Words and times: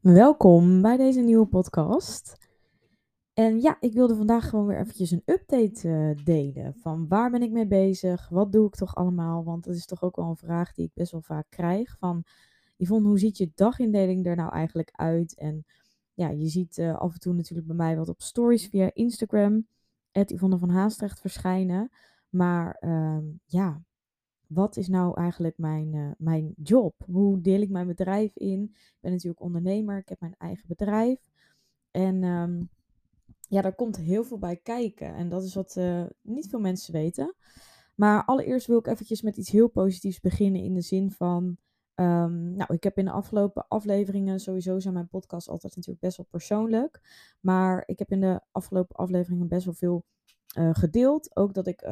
Welkom 0.00 0.82
bij 0.82 0.96
deze 0.96 1.20
nieuwe 1.20 1.46
podcast. 1.46 2.48
En 3.32 3.60
ja, 3.60 3.76
ik 3.80 3.92
wilde 3.92 4.16
vandaag 4.16 4.48
gewoon 4.48 4.66
weer 4.66 4.78
eventjes 4.78 5.10
een 5.10 5.22
update 5.24 5.88
uh, 5.88 6.24
delen. 6.24 6.74
Van 6.74 7.08
waar 7.08 7.30
ben 7.30 7.42
ik 7.42 7.50
mee 7.50 7.66
bezig? 7.66 8.28
Wat 8.28 8.52
doe 8.52 8.66
ik 8.66 8.74
toch 8.74 8.94
allemaal? 8.94 9.44
Want 9.44 9.64
dat 9.64 9.74
is 9.74 9.86
toch 9.86 10.02
ook 10.02 10.16
wel 10.16 10.28
een 10.28 10.36
vraag 10.36 10.72
die 10.72 10.84
ik 10.84 10.90
best 10.94 11.12
wel 11.12 11.22
vaak 11.22 11.46
krijg. 11.48 11.96
Van 11.98 12.24
Yvonne, 12.76 13.08
hoe 13.08 13.18
ziet 13.18 13.36
je 13.38 13.50
dagindeling 13.54 14.26
er 14.26 14.36
nou 14.36 14.52
eigenlijk 14.52 14.90
uit? 14.92 15.34
En 15.34 15.64
ja, 16.14 16.28
je 16.28 16.48
ziet 16.48 16.78
uh, 16.78 16.98
af 16.98 17.12
en 17.12 17.20
toe 17.20 17.34
natuurlijk 17.34 17.66
bij 17.66 17.76
mij 17.76 17.96
wat 17.96 18.08
op 18.08 18.22
stories 18.22 18.66
via 18.66 18.90
Instagram. 18.92 19.66
Het 20.10 20.30
Yvonne 20.30 20.58
van 20.58 20.70
Haastrecht 20.70 21.20
verschijnen. 21.20 21.90
Maar 22.28 22.76
uh, 22.80 23.18
ja, 23.44 23.82
wat 24.52 24.76
is 24.76 24.88
nou 24.88 25.16
eigenlijk 25.16 25.58
mijn, 25.58 25.94
uh, 25.94 26.10
mijn 26.18 26.54
job? 26.62 26.94
Hoe 27.06 27.40
deel 27.40 27.60
ik 27.60 27.70
mijn 27.70 27.86
bedrijf 27.86 28.36
in? 28.36 28.62
Ik 28.62 28.98
ben 29.00 29.10
natuurlijk 29.10 29.40
ondernemer, 29.40 29.98
ik 29.98 30.08
heb 30.08 30.20
mijn 30.20 30.34
eigen 30.38 30.64
bedrijf. 30.68 31.30
En 31.90 32.22
um, 32.22 32.68
ja, 33.48 33.62
daar 33.62 33.74
komt 33.74 33.96
heel 33.96 34.24
veel 34.24 34.38
bij 34.38 34.56
kijken. 34.56 35.14
En 35.14 35.28
dat 35.28 35.44
is 35.44 35.54
wat 35.54 35.76
uh, 35.78 36.04
niet 36.22 36.48
veel 36.48 36.60
mensen 36.60 36.92
weten. 36.92 37.34
Maar 37.94 38.24
allereerst 38.24 38.66
wil 38.66 38.78
ik 38.78 38.86
eventjes 38.86 39.22
met 39.22 39.36
iets 39.36 39.50
heel 39.50 39.68
positiefs 39.68 40.20
beginnen 40.20 40.62
in 40.62 40.74
de 40.74 40.80
zin 40.80 41.10
van... 41.10 41.56
Um, 41.94 42.56
nou, 42.56 42.74
ik 42.74 42.82
heb 42.82 42.98
in 42.98 43.04
de 43.04 43.10
afgelopen 43.10 43.68
afleveringen, 43.68 44.40
sowieso 44.40 44.78
zijn 44.78 44.94
mijn 44.94 45.08
podcasts 45.08 45.48
altijd 45.48 45.76
natuurlijk 45.76 46.04
best 46.04 46.16
wel 46.16 46.26
persoonlijk. 46.30 47.00
Maar 47.40 47.82
ik 47.86 47.98
heb 47.98 48.10
in 48.10 48.20
de 48.20 48.40
afgelopen 48.50 48.96
afleveringen 48.96 49.48
best 49.48 49.64
wel 49.64 49.74
veel 49.74 50.04
uh, 50.58 50.70
gedeeld. 50.72 51.36
Ook 51.36 51.54
dat 51.54 51.66
ik 51.66 51.82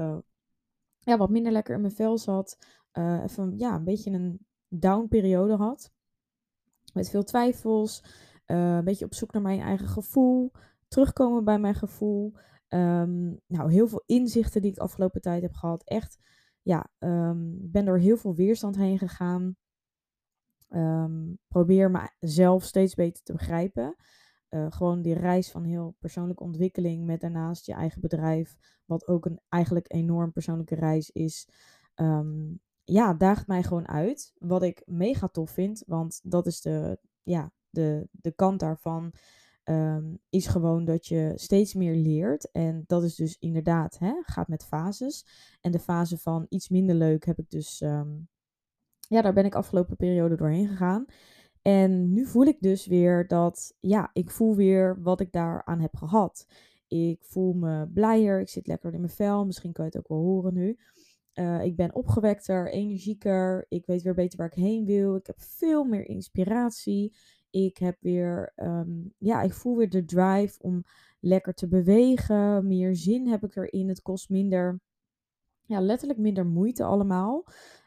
ja, 1.08 1.16
wat 1.16 1.30
minder 1.30 1.52
lekker 1.52 1.74
in 1.74 1.80
mijn 1.80 1.92
vel 1.92 2.18
zat. 2.18 2.58
Uh, 2.92 3.22
even 3.22 3.58
ja, 3.58 3.74
een 3.74 3.84
beetje 3.84 4.10
een 4.10 4.46
down 4.68 5.06
periode 5.08 5.56
had. 5.56 5.92
Met 6.92 7.10
veel 7.10 7.24
twijfels. 7.24 8.04
Uh, 8.46 8.76
een 8.76 8.84
beetje 8.84 9.04
op 9.04 9.14
zoek 9.14 9.32
naar 9.32 9.42
mijn 9.42 9.60
eigen 9.60 9.88
gevoel. 9.88 10.52
Terugkomen 10.88 11.44
bij 11.44 11.58
mijn 11.58 11.74
gevoel. 11.74 12.32
Um, 12.68 13.40
nou, 13.46 13.72
heel 13.72 13.88
veel 13.88 14.02
inzichten 14.06 14.62
die 14.62 14.70
ik 14.70 14.78
afgelopen 14.78 15.20
tijd 15.20 15.42
heb 15.42 15.54
gehad. 15.54 15.84
Echt, 15.84 16.18
ja, 16.62 16.90
um, 16.98 17.70
ben 17.70 17.84
door 17.84 17.98
heel 17.98 18.16
veel 18.16 18.34
weerstand 18.34 18.76
heen 18.76 18.98
gegaan. 18.98 19.56
Um, 20.70 21.38
probeer 21.48 22.10
mezelf 22.20 22.64
steeds 22.64 22.94
beter 22.94 23.22
te 23.22 23.32
begrijpen. 23.32 23.96
Uh, 24.50 24.66
gewoon 24.68 25.02
die 25.02 25.14
reis 25.14 25.50
van 25.50 25.64
heel 25.64 25.96
persoonlijke 25.98 26.42
ontwikkeling 26.42 27.06
met 27.06 27.20
daarnaast 27.20 27.66
je 27.66 27.72
eigen 27.72 28.00
bedrijf, 28.00 28.56
wat 28.84 29.06
ook 29.06 29.26
een 29.26 29.40
eigenlijk 29.48 29.92
enorm 29.92 30.32
persoonlijke 30.32 30.74
reis 30.74 31.10
is. 31.10 31.48
Um, 31.94 32.60
ja, 32.84 33.14
daagt 33.14 33.46
mij 33.46 33.62
gewoon 33.62 33.88
uit. 33.88 34.32
Wat 34.38 34.62
ik 34.62 34.82
mega 34.86 35.28
tof 35.28 35.50
vind, 35.50 35.82
want 35.86 36.20
dat 36.22 36.46
is 36.46 36.60
de, 36.60 36.98
ja, 37.22 37.52
de, 37.70 38.08
de 38.10 38.32
kant 38.32 38.60
daarvan. 38.60 39.12
Um, 39.64 40.18
is 40.28 40.46
gewoon 40.46 40.84
dat 40.84 41.06
je 41.06 41.32
steeds 41.34 41.74
meer 41.74 41.94
leert. 41.94 42.50
En 42.50 42.84
dat 42.86 43.02
is 43.02 43.14
dus 43.14 43.36
inderdaad, 43.38 43.98
hè, 43.98 44.12
gaat 44.22 44.48
met 44.48 44.64
fases. 44.64 45.26
En 45.60 45.70
de 45.72 45.78
fase 45.78 46.18
van 46.18 46.46
iets 46.48 46.68
minder 46.68 46.94
leuk 46.94 47.24
heb 47.24 47.38
ik 47.38 47.50
dus, 47.50 47.80
um, 47.80 48.28
ja, 49.08 49.22
daar 49.22 49.32
ben 49.32 49.44
ik 49.44 49.54
afgelopen 49.54 49.96
periode 49.96 50.36
doorheen 50.36 50.68
gegaan. 50.68 51.04
En 51.62 52.12
nu 52.12 52.26
voel 52.26 52.44
ik 52.44 52.60
dus 52.60 52.86
weer 52.86 53.26
dat, 53.26 53.74
ja, 53.80 54.10
ik 54.12 54.30
voel 54.30 54.54
weer 54.54 55.02
wat 55.02 55.20
ik 55.20 55.32
daaraan 55.32 55.80
heb 55.80 55.96
gehad. 55.96 56.46
Ik 56.86 57.24
voel 57.24 57.52
me 57.52 57.88
blijer, 57.88 58.40
ik 58.40 58.48
zit 58.48 58.66
lekker 58.66 58.92
in 58.92 59.00
mijn 59.00 59.12
vel, 59.12 59.46
misschien 59.46 59.72
kan 59.72 59.84
je 59.84 59.90
het 59.90 60.00
ook 60.00 60.08
wel 60.08 60.26
horen 60.26 60.54
nu. 60.54 60.78
Uh, 61.34 61.64
ik 61.64 61.76
ben 61.76 61.94
opgewekter, 61.94 62.70
energieker, 62.70 63.66
ik 63.68 63.86
weet 63.86 64.02
weer 64.02 64.14
beter 64.14 64.38
waar 64.38 64.46
ik 64.46 64.62
heen 64.62 64.84
wil. 64.84 65.16
Ik 65.16 65.26
heb 65.26 65.40
veel 65.40 65.84
meer 65.84 66.04
inspiratie. 66.04 67.16
Ik 67.50 67.78
heb 67.78 67.96
weer, 68.00 68.52
um, 68.56 69.14
ja, 69.18 69.42
ik 69.42 69.52
voel 69.52 69.76
weer 69.76 69.90
de 69.90 70.04
drive 70.04 70.62
om 70.62 70.82
lekker 71.20 71.54
te 71.54 71.68
bewegen. 71.68 72.66
Meer 72.66 72.96
zin 72.96 73.26
heb 73.26 73.44
ik 73.44 73.56
erin. 73.56 73.88
Het 73.88 74.02
kost 74.02 74.28
minder, 74.28 74.80
ja, 75.64 75.80
letterlijk 75.80 76.18
minder 76.18 76.46
moeite 76.46 76.84
allemaal. 76.84 77.44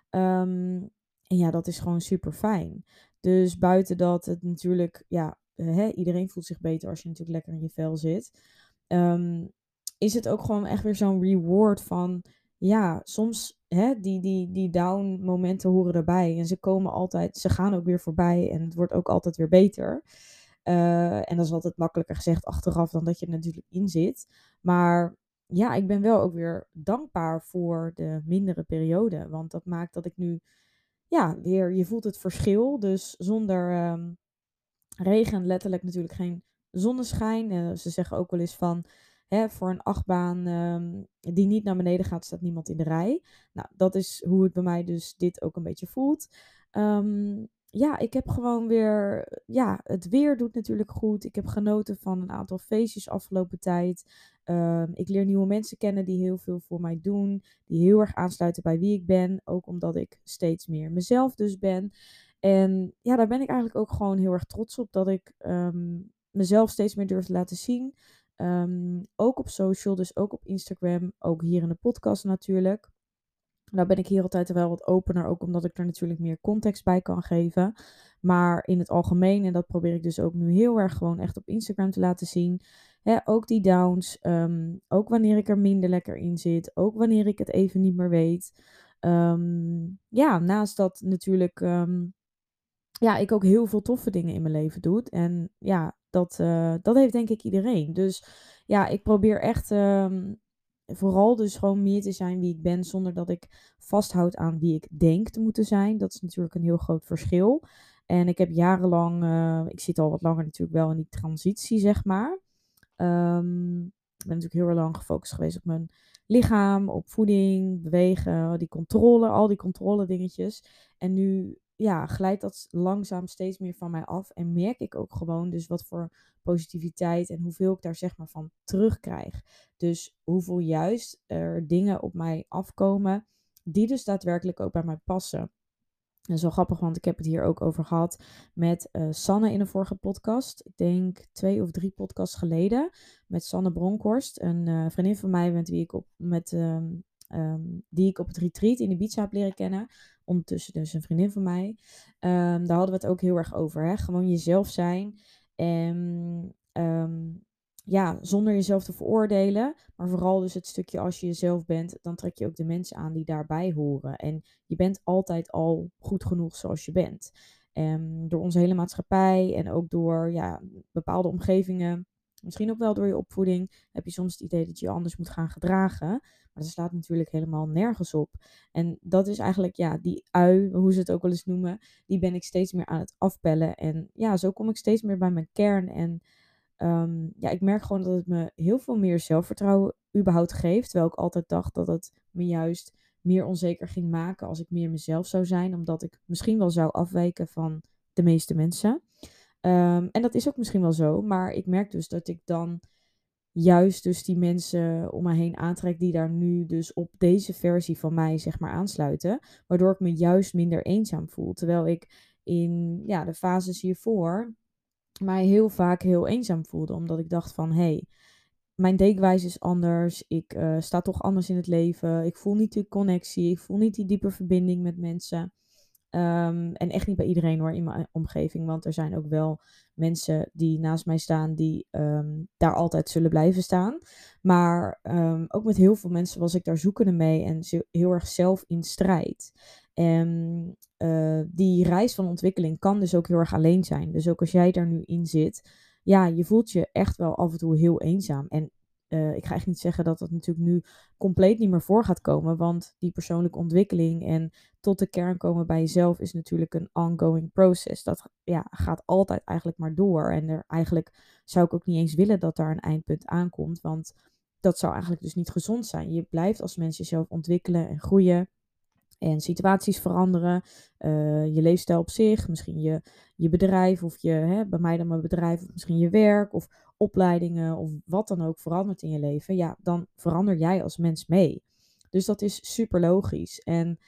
Um, 0.10 0.92
en 1.28 1.38
ja, 1.38 1.52
dat 1.52 1.68
is 1.68 1.80
gewoon 1.80 2.02
super 2.02 2.32
fijn. 2.32 2.86
Dus 3.22 3.58
buiten 3.58 3.98
dat 3.98 4.26
het 4.26 4.44
natuurlijk, 4.44 5.04
ja, 5.08 5.38
hè, 5.56 5.88
iedereen 5.88 6.30
voelt 6.30 6.46
zich 6.46 6.60
beter 6.60 6.90
als 6.90 7.02
je 7.02 7.08
natuurlijk 7.08 7.38
lekker 7.38 7.54
in 7.54 7.62
je 7.62 7.70
vel 7.70 7.98
zit. 7.98 8.32
Um, 8.88 9.52
is 9.98 10.14
het 10.14 10.28
ook 10.28 10.42
gewoon 10.42 10.66
echt 10.66 10.84
weer 10.84 10.96
zo'n 10.96 11.22
reward 11.22 11.84
van, 11.84 12.24
ja, 12.58 13.02
soms, 13.04 13.62
hè, 13.68 14.00
die, 14.00 14.22
die, 14.22 14.52
die 14.52 14.70
down 14.70 15.20
momenten 15.24 15.70
horen 15.70 15.94
erbij. 15.94 16.38
En 16.38 16.46
ze 16.46 16.58
komen 16.58 16.92
altijd, 16.92 17.38
ze 17.38 17.50
gaan 17.50 17.74
ook 17.74 17.86
weer 17.86 18.00
voorbij 18.00 18.52
en 18.52 18.62
het 18.62 18.74
wordt 18.74 18.94
ook 18.94 19.10
altijd 19.10 19.36
weer 19.36 19.48
beter. 19.48 20.04
Uh, 20.64 21.32
en 21.32 21.38
dat 21.38 21.46
is 21.46 21.52
altijd 21.52 21.78
makkelijker 21.78 22.16
gezegd 22.16 22.46
achteraf 22.46 22.92
dan 22.92 23.04
dat 23.04 23.20
je 23.20 23.26
er 23.26 23.32
natuurlijk 23.32 23.66
in 23.70 23.88
zit. 23.88 24.28
Maar 24.62 25.16
ja, 25.46 25.74
ik 25.74 25.88
ben 25.88 26.02
wel 26.02 26.22
ook 26.22 26.34
weer 26.34 26.68
dankbaar 26.72 27.44
voor 27.44 27.92
de 27.96 28.22
mindere 28.26 28.64
periode. 28.64 29.28
Want 29.30 29.52
dat 29.52 29.66
maakt 29.66 29.94
dat 29.94 30.06
ik 30.06 30.14
nu 30.16 30.40
ja, 31.12 31.38
weer, 31.42 31.72
je 31.72 31.86
voelt 31.86 32.04
het 32.04 32.18
verschil. 32.18 32.80
Dus 32.80 33.16
zonder 33.18 33.92
um, 33.92 34.18
regen, 34.98 35.46
letterlijk 35.46 35.84
natuurlijk 35.84 36.14
geen 36.14 36.44
zonneschijn. 36.72 37.52
Uh, 37.52 37.76
ze 37.76 37.90
zeggen 37.90 38.18
ook 38.18 38.32
wel 38.32 38.40
eens 38.40 38.56
van, 38.56 38.84
hè, 39.28 39.50
voor 39.50 39.70
een 39.70 39.82
achtbaan 39.82 40.48
um, 40.48 41.08
die 41.20 41.48
niet 41.48 41.64
naar 41.64 41.76
beneden 41.76 42.06
gaat, 42.06 42.26
staat 42.26 42.42
niemand 42.42 42.70
in 42.70 42.78
de 42.78 42.84
rij. 42.84 43.22
Nou, 43.52 43.68
dat 43.76 43.96
is 43.96 44.24
hoe 44.28 44.44
het 44.44 44.54
bij 44.54 44.64
mij 44.64 44.84
dus 44.84 45.16
dit 45.16 45.42
ook 45.42 45.56
een 45.56 45.64
beetje 45.64 45.88
voelt. 45.88 46.28
Um, 46.72 47.50
ja, 47.66 47.98
ik 47.98 48.14
heb 48.14 48.30
gewoon 48.30 48.68
weer, 48.68 49.28
ja, 49.46 49.80
het 49.84 50.10
weer 50.10 50.38
doet 50.38 50.54
natuurlijk 50.54 50.92
goed. 50.92 51.24
Ik 51.24 51.36
heb 51.36 51.46
genoten 51.46 51.98
van 51.98 52.22
een 52.22 52.32
aantal 52.32 52.58
feestjes 52.58 53.10
afgelopen 53.10 53.60
tijd. 53.60 54.04
Um, 54.52 54.92
ik 54.94 55.08
leer 55.08 55.26
nieuwe 55.26 55.46
mensen 55.46 55.78
kennen 55.78 56.06
die 56.06 56.22
heel 56.22 56.38
veel 56.38 56.60
voor 56.60 56.82
mij 56.82 57.00
doen, 57.02 57.44
die 57.66 57.84
heel 57.84 58.00
erg 58.00 58.16
aansluiten 58.16 58.64
bij 58.64 58.80
wie 58.80 58.94
ik 58.94 59.06
ben, 59.06 59.42
ook 59.44 59.68
omdat 59.68 59.96
ik 59.96 60.20
steeds 60.24 60.68
meer 60.68 60.92
mezelf 60.92 61.36
dus 61.36 61.58
ben. 61.58 61.92
En 62.40 62.94
ja, 63.02 63.16
daar 63.16 63.28
ben 63.28 63.42
ik 63.42 63.50
eigenlijk 63.50 63.80
ook 63.80 63.92
gewoon 63.92 64.18
heel 64.18 64.32
erg 64.32 64.44
trots 64.44 64.78
op 64.78 64.92
dat 64.92 65.08
ik 65.08 65.34
um, 65.46 66.12
mezelf 66.30 66.70
steeds 66.70 66.96
meer 66.96 67.08
durf 67.08 67.26
te 67.26 67.32
laten 67.32 67.56
zien. 67.56 67.96
Um, 68.36 69.08
ook 69.16 69.40
op 69.40 69.50
social, 69.50 69.96
dus 69.96 70.16
ook 70.16 70.34
op 70.34 70.46
Instagram, 70.46 71.12
ook 71.20 71.42
hier 71.42 71.62
in 71.62 71.70
de 71.70 71.76
podcast 71.76 72.24
natuurlijk. 72.24 72.90
Nou 73.72 73.88
ben 73.88 73.98
ik 73.98 74.08
hier 74.08 74.22
altijd 74.22 74.52
wel 74.52 74.70
wat 74.70 74.88
opener, 74.88 75.26
ook 75.26 75.44
omdat 75.44 75.66
ik 75.66 75.78
er 75.78 75.86
natuurlijk 75.86 76.20
meer 76.20 76.38
context 76.42 76.84
bij 76.84 77.02
kan 77.02 77.22
geven. 77.22 77.74
Maar 78.20 78.64
in 78.66 78.80
het 78.80 78.90
algemeen, 78.90 79.46
en 79.46 79.54
dat 79.54 79.68
probeer 79.68 79.94
ik 79.94 80.04
dus 80.04 80.20
ook 80.20 80.34
nu 80.34 80.52
heel 80.52 80.80
erg 80.80 80.94
gewoon 80.94 81.20
echt 81.20 81.38
op 81.38 81.48
Instagram 81.48 81.92
te 81.92 82.00
laten 82.00 82.28
zien. 82.28 82.62
Ook 83.24 83.48
die 83.48 83.62
downs, 83.62 84.18
um, 84.22 84.82
ook 84.88 85.10
wanneer 85.10 85.38
ik 85.38 85.50
er 85.50 85.58
minder 85.58 85.90
lekker 85.90 86.16
in 86.16 86.38
zit, 86.38 86.72
ook 86.76 86.96
wanneer 86.96 87.28
ik 87.28 87.38
het 87.38 87.50
even 87.52 87.82
niet 87.82 87.96
meer 87.96 88.10
weet. 88.10 88.54
Um, 89.00 90.00
ja, 90.08 90.40
naast 90.40 90.78
dat 90.78 91.02
natuurlijk, 91.04 91.60
um, 91.60 92.14
ja, 92.92 93.18
ik 93.18 93.32
ook 93.32 93.44
heel 93.44 93.66
veel 93.66 93.82
toffe 93.82 94.10
dingen 94.10 94.34
in 94.34 94.42
mijn 94.42 94.54
leven 94.54 94.82
doe. 94.82 95.04
En 95.04 95.50
ja, 95.58 95.98
dat, 96.10 96.38
uh, 96.42 96.76
dat 96.82 96.96
heeft 96.96 97.14
denk 97.14 97.30
ik 97.30 97.44
iedereen. 97.44 97.94
Dus 97.94 98.26
ja, 98.66 98.88
ik 98.88 99.04
probeer 99.04 99.42
echt 99.42 99.68
vooral 100.86 101.36
dus 101.36 101.58
gewoon 101.58 101.84
meer 101.84 102.02
te 102.02 102.12
zijn 102.12 102.40
wie 102.40 102.56
ik 102.56 102.62
ben, 102.62 102.84
zonder 102.84 103.14
dat 103.14 103.30
ik 103.30 103.74
vasthoud 103.80 104.36
aan 104.36 104.60
wie 104.60 104.76
ik 104.76 104.88
denk 105.00 105.30
te 105.30 105.40
moeten 105.40 105.66
zijn. 105.66 105.98
Dat 105.98 106.14
is 106.14 106.22
natuurlijk 106.22 106.56
een 106.56 106.64
heel 106.64 106.78
groot 106.78 107.06
verschil. 107.06 107.64
En 108.06 108.28
ik 108.28 108.38
heb 108.38 108.50
jarenlang, 108.50 109.24
uh, 109.24 109.66
ik 109.68 109.80
zit 109.80 110.00
al 110.00 110.10
wat 110.10 110.22
langer 110.22 110.44
natuurlijk 110.44 110.78
wel 110.78 110.90
in 110.92 110.98
die 110.98 111.10
transitie, 111.10 111.80
zeg 111.80 112.06
maar. 112.06 112.40
Um, 113.02 113.86
ik 114.18 114.28
ben 114.28 114.38
natuurlijk 114.38 114.54
heel 114.54 114.74
lang 114.74 114.98
gefocust 114.98 115.34
geweest 115.34 115.58
op 115.58 115.66
mijn 115.66 115.90
lichaam, 116.26 116.90
op 116.90 117.10
voeding, 117.10 117.82
bewegen, 117.82 118.60
die 118.60 118.68
controle, 118.68 119.28
al 119.28 119.48
die 119.48 119.58
controle 119.58 120.06
dingetjes. 120.06 120.64
En 120.98 121.14
nu 121.14 121.58
ja, 121.76 122.06
glijdt 122.06 122.42
dat 122.42 122.68
langzaam 122.70 123.28
steeds 123.28 123.58
meer 123.58 123.74
van 123.74 123.92
mij 123.92 124.06
af. 124.06 124.30
En 124.30 124.54
merk 124.54 124.80
ik 124.80 124.96
ook 124.96 125.16
gewoon 125.16 125.50
dus 125.50 125.68
wat 125.68 125.84
voor 125.84 126.10
positiviteit 126.42 127.30
en 127.30 127.42
hoeveel 127.42 127.74
ik 127.74 127.82
daar 127.82 127.96
zeg 127.96 128.18
maar 128.18 128.28
van 128.28 128.52
terugkrijg. 128.64 129.42
Dus 129.78 130.16
hoeveel 130.24 130.60
juist 130.60 131.22
er 131.26 131.68
dingen 131.68 132.02
op 132.02 132.14
mij 132.14 132.46
afkomen 132.48 133.28
die 133.64 133.88
dus 133.88 134.04
daadwerkelijk 134.04 134.60
ook 134.60 134.72
bij 134.72 134.84
mij 134.84 134.98
passen. 135.04 135.52
Dat 136.22 136.36
is 136.36 136.42
wel 136.42 136.52
grappig, 136.52 136.80
want 136.80 136.98
ik 136.98 137.06
heb 137.06 137.18
het 137.18 137.26
hier 137.26 137.44
ook 137.44 137.62
over 137.62 137.86
gehad 137.86 138.24
met 138.54 138.90
uh, 138.92 139.08
Sanne 139.10 139.52
in 139.52 139.60
een 139.60 139.68
vorige 139.68 139.96
podcast. 139.96 140.62
Ik 140.66 140.78
denk 140.78 141.26
twee 141.32 141.62
of 141.62 141.72
drie 141.72 141.92
podcasts 141.92 142.36
geleden. 142.36 142.90
Met 143.28 143.44
Sanne 143.44 143.72
Bronkhorst, 143.72 144.42
een 144.42 144.68
uh, 144.68 144.90
vriendin 144.90 145.16
van 145.16 145.30
mij 145.30 145.52
met 145.52 145.70
wie 145.70 145.82
ik 145.82 145.94
op, 145.94 146.08
met, 146.16 146.52
um, 146.52 147.04
um, 147.30 147.84
die 147.90 148.08
ik 148.08 148.20
op 148.20 148.28
het 148.28 148.38
retreat 148.38 148.80
in 148.80 148.92
Ibiza 148.92 149.22
heb 149.22 149.34
leren 149.34 149.54
kennen. 149.54 149.88
Ondertussen 150.24 150.74
dus 150.74 150.94
een 150.94 151.02
vriendin 151.02 151.32
van 151.32 151.44
mij. 151.44 151.68
Um, 152.20 152.66
daar 152.66 152.78
hadden 152.78 152.96
we 152.96 153.02
het 153.02 153.08
ook 153.08 153.22
heel 153.22 153.38
erg 153.38 153.54
over. 153.54 153.86
Hè? 153.86 153.98
Gewoon 153.98 154.30
jezelf 154.30 154.70
zijn. 154.70 155.20
En 155.56 156.56
ja, 157.84 158.18
zonder 158.22 158.54
jezelf 158.54 158.84
te 158.84 158.94
veroordelen. 158.94 159.76
Maar 159.96 160.10
vooral 160.10 160.40
dus 160.40 160.54
het 160.54 160.68
stukje 160.68 161.00
als 161.00 161.20
je 161.20 161.26
jezelf 161.26 161.66
bent, 161.66 161.98
dan 162.02 162.16
trek 162.16 162.38
je 162.38 162.46
ook 162.46 162.56
de 162.56 162.66
mensen 162.66 162.98
aan 162.98 163.14
die 163.14 163.26
daarbij 163.26 163.72
horen. 163.72 164.16
En 164.16 164.42
je 164.66 164.76
bent 164.76 165.02
altijd 165.04 165.52
al 165.52 165.92
goed 165.98 166.26
genoeg 166.26 166.56
zoals 166.56 166.86
je 166.86 166.92
bent. 166.92 167.32
En 167.72 168.28
door 168.28 168.42
onze 168.42 168.60
hele 168.60 168.74
maatschappij 168.74 169.56
en 169.56 169.72
ook 169.72 169.90
door 169.90 170.32
ja, 170.32 170.62
bepaalde 170.92 171.28
omgevingen, 171.28 172.08
misschien 172.42 172.72
ook 172.72 172.78
wel 172.78 172.94
door 172.94 173.08
je 173.08 173.18
opvoeding, 173.18 173.88
heb 173.92 174.06
je 174.06 174.12
soms 174.12 174.32
het 174.32 174.42
idee 174.42 174.66
dat 174.66 174.80
je 174.80 174.86
je 174.86 174.92
anders 174.92 175.18
moet 175.18 175.30
gaan 175.30 175.50
gedragen. 175.50 176.08
Maar 176.54 176.64
dat 176.64 176.72
slaat 176.72 176.92
natuurlijk 176.92 177.32
helemaal 177.32 177.68
nergens 177.68 178.14
op. 178.14 178.30
En 178.72 178.98
dat 179.02 179.28
is 179.28 179.40
eigenlijk, 179.40 179.76
ja, 179.76 179.98
die 179.98 180.24
ui, 180.32 180.72
hoe 180.72 180.94
ze 180.94 181.00
het 181.00 181.12
ook 181.12 181.22
wel 181.22 181.32
eens 181.32 181.46
noemen, 181.46 181.80
die 182.06 182.20
ben 182.20 182.36
ik 182.36 182.44
steeds 182.44 182.74
meer 182.74 182.86
aan 182.86 183.00
het 183.00 183.14
afpellen. 183.18 183.76
En 183.76 184.10
ja, 184.14 184.38
zo 184.38 184.52
kom 184.52 184.70
ik 184.70 184.78
steeds 184.78 185.02
meer 185.02 185.18
bij 185.18 185.32
mijn 185.32 185.50
kern. 185.52 185.88
En 185.88 186.22
Ehm, 186.82 187.28
ja, 187.38 187.50
ik 187.50 187.62
merk 187.62 187.84
gewoon 187.84 188.04
dat 188.04 188.14
het 188.14 188.28
me 188.28 188.52
heel 188.56 188.80
veel 188.80 188.98
meer 188.98 189.20
zelfvertrouwen 189.20 189.94
überhaupt 190.18 190.54
geeft. 190.54 190.90
Terwijl 190.90 191.12
ik 191.12 191.18
altijd 191.18 191.50
dacht 191.50 191.74
dat 191.74 191.88
het 191.88 192.14
me 192.32 192.46
juist 192.46 192.94
meer 193.22 193.46
onzeker 193.46 193.88
ging 193.88 194.10
maken 194.10 194.48
als 194.48 194.60
ik 194.60 194.70
meer 194.70 194.90
mezelf 194.90 195.28
zou 195.28 195.46
zijn. 195.46 195.74
Omdat 195.74 196.04
ik 196.04 196.20
misschien 196.26 196.58
wel 196.58 196.70
zou 196.70 196.92
afwijken 196.92 197.48
van 197.48 197.82
de 198.14 198.24
meeste 198.24 198.56
mensen. 198.56 199.02
Ehm, 199.60 200.08
en 200.12 200.22
dat 200.22 200.36
is 200.36 200.48
ook 200.48 200.58
misschien 200.58 200.82
wel 200.82 200.94
zo. 200.94 201.22
Maar 201.22 201.52
ik 201.52 201.66
merk 201.66 201.92
dus 201.92 202.08
dat 202.08 202.28
ik 202.28 202.42
dan 202.46 202.80
juist 203.52 204.04
dus 204.04 204.24
die 204.24 204.38
mensen 204.38 205.12
om 205.12 205.24
me 205.24 205.34
heen 205.34 205.58
aantrek 205.58 206.00
die 206.00 206.12
daar 206.12 206.30
nu 206.30 206.66
dus 206.66 206.94
op 206.94 207.12
deze 207.18 207.54
versie 207.54 208.00
van 208.00 208.14
mij 208.14 208.38
zeg 208.38 208.60
maar 208.60 208.72
aansluiten. 208.72 209.40
Waardoor 209.68 209.92
ik 209.92 210.00
me 210.00 210.14
juist 210.14 210.54
minder 210.54 210.86
eenzaam 210.86 211.30
voel. 211.30 211.54
Terwijl 211.54 211.88
ik 211.88 212.34
in 212.44 213.04
ja, 213.06 213.26
de 213.26 213.34
fases 213.34 213.82
hiervoor 213.82 214.56
mij 215.22 215.46
heel 215.46 215.70
vaak 215.70 216.02
heel 216.02 216.28
eenzaam 216.28 216.66
voelde. 216.66 216.94
Omdat 216.94 217.20
ik 217.20 217.30
dacht 217.30 217.54
van, 217.54 217.72
hé, 217.72 217.82
hey, 217.82 218.06
mijn 218.76 218.96
denkwijze 218.96 219.46
is 219.46 219.60
anders. 219.60 220.24
Ik 220.28 220.54
uh, 220.54 220.76
sta 220.80 221.02
toch 221.02 221.22
anders 221.22 221.50
in 221.50 221.56
het 221.56 221.68
leven. 221.68 222.26
Ik 222.26 222.38
voel 222.38 222.56
niet 222.56 222.72
die 222.72 222.88
connectie. 222.88 223.52
Ik 223.52 223.60
voel 223.60 223.78
niet 223.78 223.96
die 223.96 224.06
diepe 224.06 224.32
verbinding 224.32 224.82
met 224.82 224.98
mensen. 224.98 225.54
Um, 226.16 226.74
en 226.74 226.90
echt 226.90 227.08
niet 227.08 227.16
bij 227.16 227.26
iedereen 227.26 227.60
hoor, 227.60 227.72
in 227.72 227.84
mijn 227.84 228.08
omgeving. 228.12 228.66
Want 228.66 228.86
er 228.86 228.94
zijn 228.94 229.18
ook 229.18 229.28
wel 229.28 229.62
mensen 229.94 230.50
die 230.54 230.80
naast 230.80 231.06
mij 231.06 231.18
staan, 231.18 231.56
die 231.56 231.88
um, 231.92 232.48
daar 232.58 232.76
altijd 232.76 233.10
zullen 233.10 233.30
blijven 233.30 233.64
staan. 233.64 233.98
Maar 234.42 235.00
um, 235.04 235.46
ook 235.48 235.64
met 235.64 235.78
heel 235.78 235.96
veel 235.96 236.10
mensen 236.10 236.40
was 236.40 236.56
ik 236.56 236.64
daar 236.64 236.78
zoekende 236.78 237.12
mee 237.12 237.44
en 237.44 237.60
heel 237.92 238.12
erg 238.12 238.28
zelf 238.28 238.64
in 238.68 238.84
strijd. 238.84 239.52
En 240.02 240.78
uh, 240.98 241.42
die 241.48 241.84
reis 241.84 242.16
van 242.16 242.28
ontwikkeling 242.28 242.80
kan 242.80 243.00
dus 243.00 243.16
ook 243.16 243.28
heel 243.28 243.38
erg 243.38 243.54
alleen 243.54 243.84
zijn. 243.84 244.12
Dus 244.12 244.28
ook 244.28 244.40
als 244.40 244.52
jij 244.52 244.72
daar 244.72 244.88
nu 244.88 245.02
in 245.02 245.26
zit, 245.26 245.70
ja, 246.04 246.26
je 246.26 246.46
voelt 246.46 246.72
je 246.72 246.90
echt 246.92 247.18
wel 247.18 247.36
af 247.36 247.52
en 247.52 247.58
toe 247.58 247.78
heel 247.78 248.02
eenzaam. 248.02 248.46
En 248.50 248.72
uh, 249.08 249.36
ik 249.36 249.46
ga 249.46 249.56
echt 249.56 249.66
niet 249.66 249.80
zeggen 249.80 250.04
dat 250.04 250.20
dat 250.20 250.32
natuurlijk 250.32 250.68
nu 250.68 250.84
compleet 251.18 251.60
niet 251.60 251.70
meer 251.70 251.82
voor 251.82 252.04
gaat 252.04 252.22
komen. 252.22 252.58
Want 252.58 252.96
die 253.00 253.12
persoonlijke 253.12 253.58
ontwikkeling 253.58 254.26
en 254.26 254.52
tot 254.80 255.00
de 255.00 255.08
kern 255.08 255.38
komen 255.38 255.68
bij 255.68 255.80
jezelf 255.80 256.20
is 256.20 256.34
natuurlijk 256.34 256.74
een 256.74 256.90
ongoing 256.94 257.52
process. 257.52 258.04
Dat 258.04 258.30
ja, 258.44 258.68
gaat 258.70 259.04
altijd 259.06 259.42
eigenlijk 259.44 259.78
maar 259.78 259.96
door. 259.96 260.32
En 260.32 260.50
er, 260.50 260.64
eigenlijk 260.68 261.42
zou 261.44 261.66
ik 261.66 261.74
ook 261.74 261.86
niet 261.86 261.98
eens 261.98 262.14
willen 262.14 262.40
dat 262.40 262.56
daar 262.56 262.72
een 262.72 262.80
eindpunt 262.80 263.26
aankomt. 263.26 263.82
Want 263.82 264.14
dat 264.60 264.78
zou 264.78 264.92
eigenlijk 264.92 265.22
dus 265.22 265.36
niet 265.36 265.50
gezond 265.50 265.88
zijn. 265.88 266.14
Je 266.14 266.24
blijft 266.24 266.62
als 266.62 266.76
mens 266.76 266.98
jezelf 266.98 267.30
ontwikkelen 267.30 267.90
en 267.90 268.00
groeien 268.00 268.50
en 269.22 269.42
situaties 269.42 270.00
veranderen. 270.00 270.62
Uh, 271.00 271.46
je 271.56 271.62
leefstijl 271.62 272.00
op 272.00 272.10
zich, 272.10 272.48
misschien 272.48 272.80
je, 272.80 273.02
je 273.36 273.50
bedrijf 273.50 274.04
of 274.04 274.18
je, 274.18 274.32
hè, 274.32 274.66
bij 274.66 274.80
mij 274.80 274.98
dan 274.98 275.08
mijn 275.08 275.22
bedrijf, 275.22 275.62
of 275.62 275.72
misschien 275.72 275.98
je 275.98 276.10
werk 276.10 276.54
of 276.54 276.68
opleidingen 276.98 277.78
of 277.78 277.92
wat 278.06 278.28
dan 278.28 278.42
ook 278.42 278.60
verandert 278.60 279.02
in 279.02 279.10
je 279.10 279.20
leven. 279.20 279.56
Ja, 279.56 279.78
dan 279.80 280.08
verander 280.16 280.56
jij 280.56 280.84
als 280.84 280.98
mens 280.98 281.28
mee. 281.28 281.64
Dus 282.10 282.26
dat 282.26 282.42
is 282.42 282.74
super 282.74 283.00
logisch. 283.00 283.60
En 283.60 284.00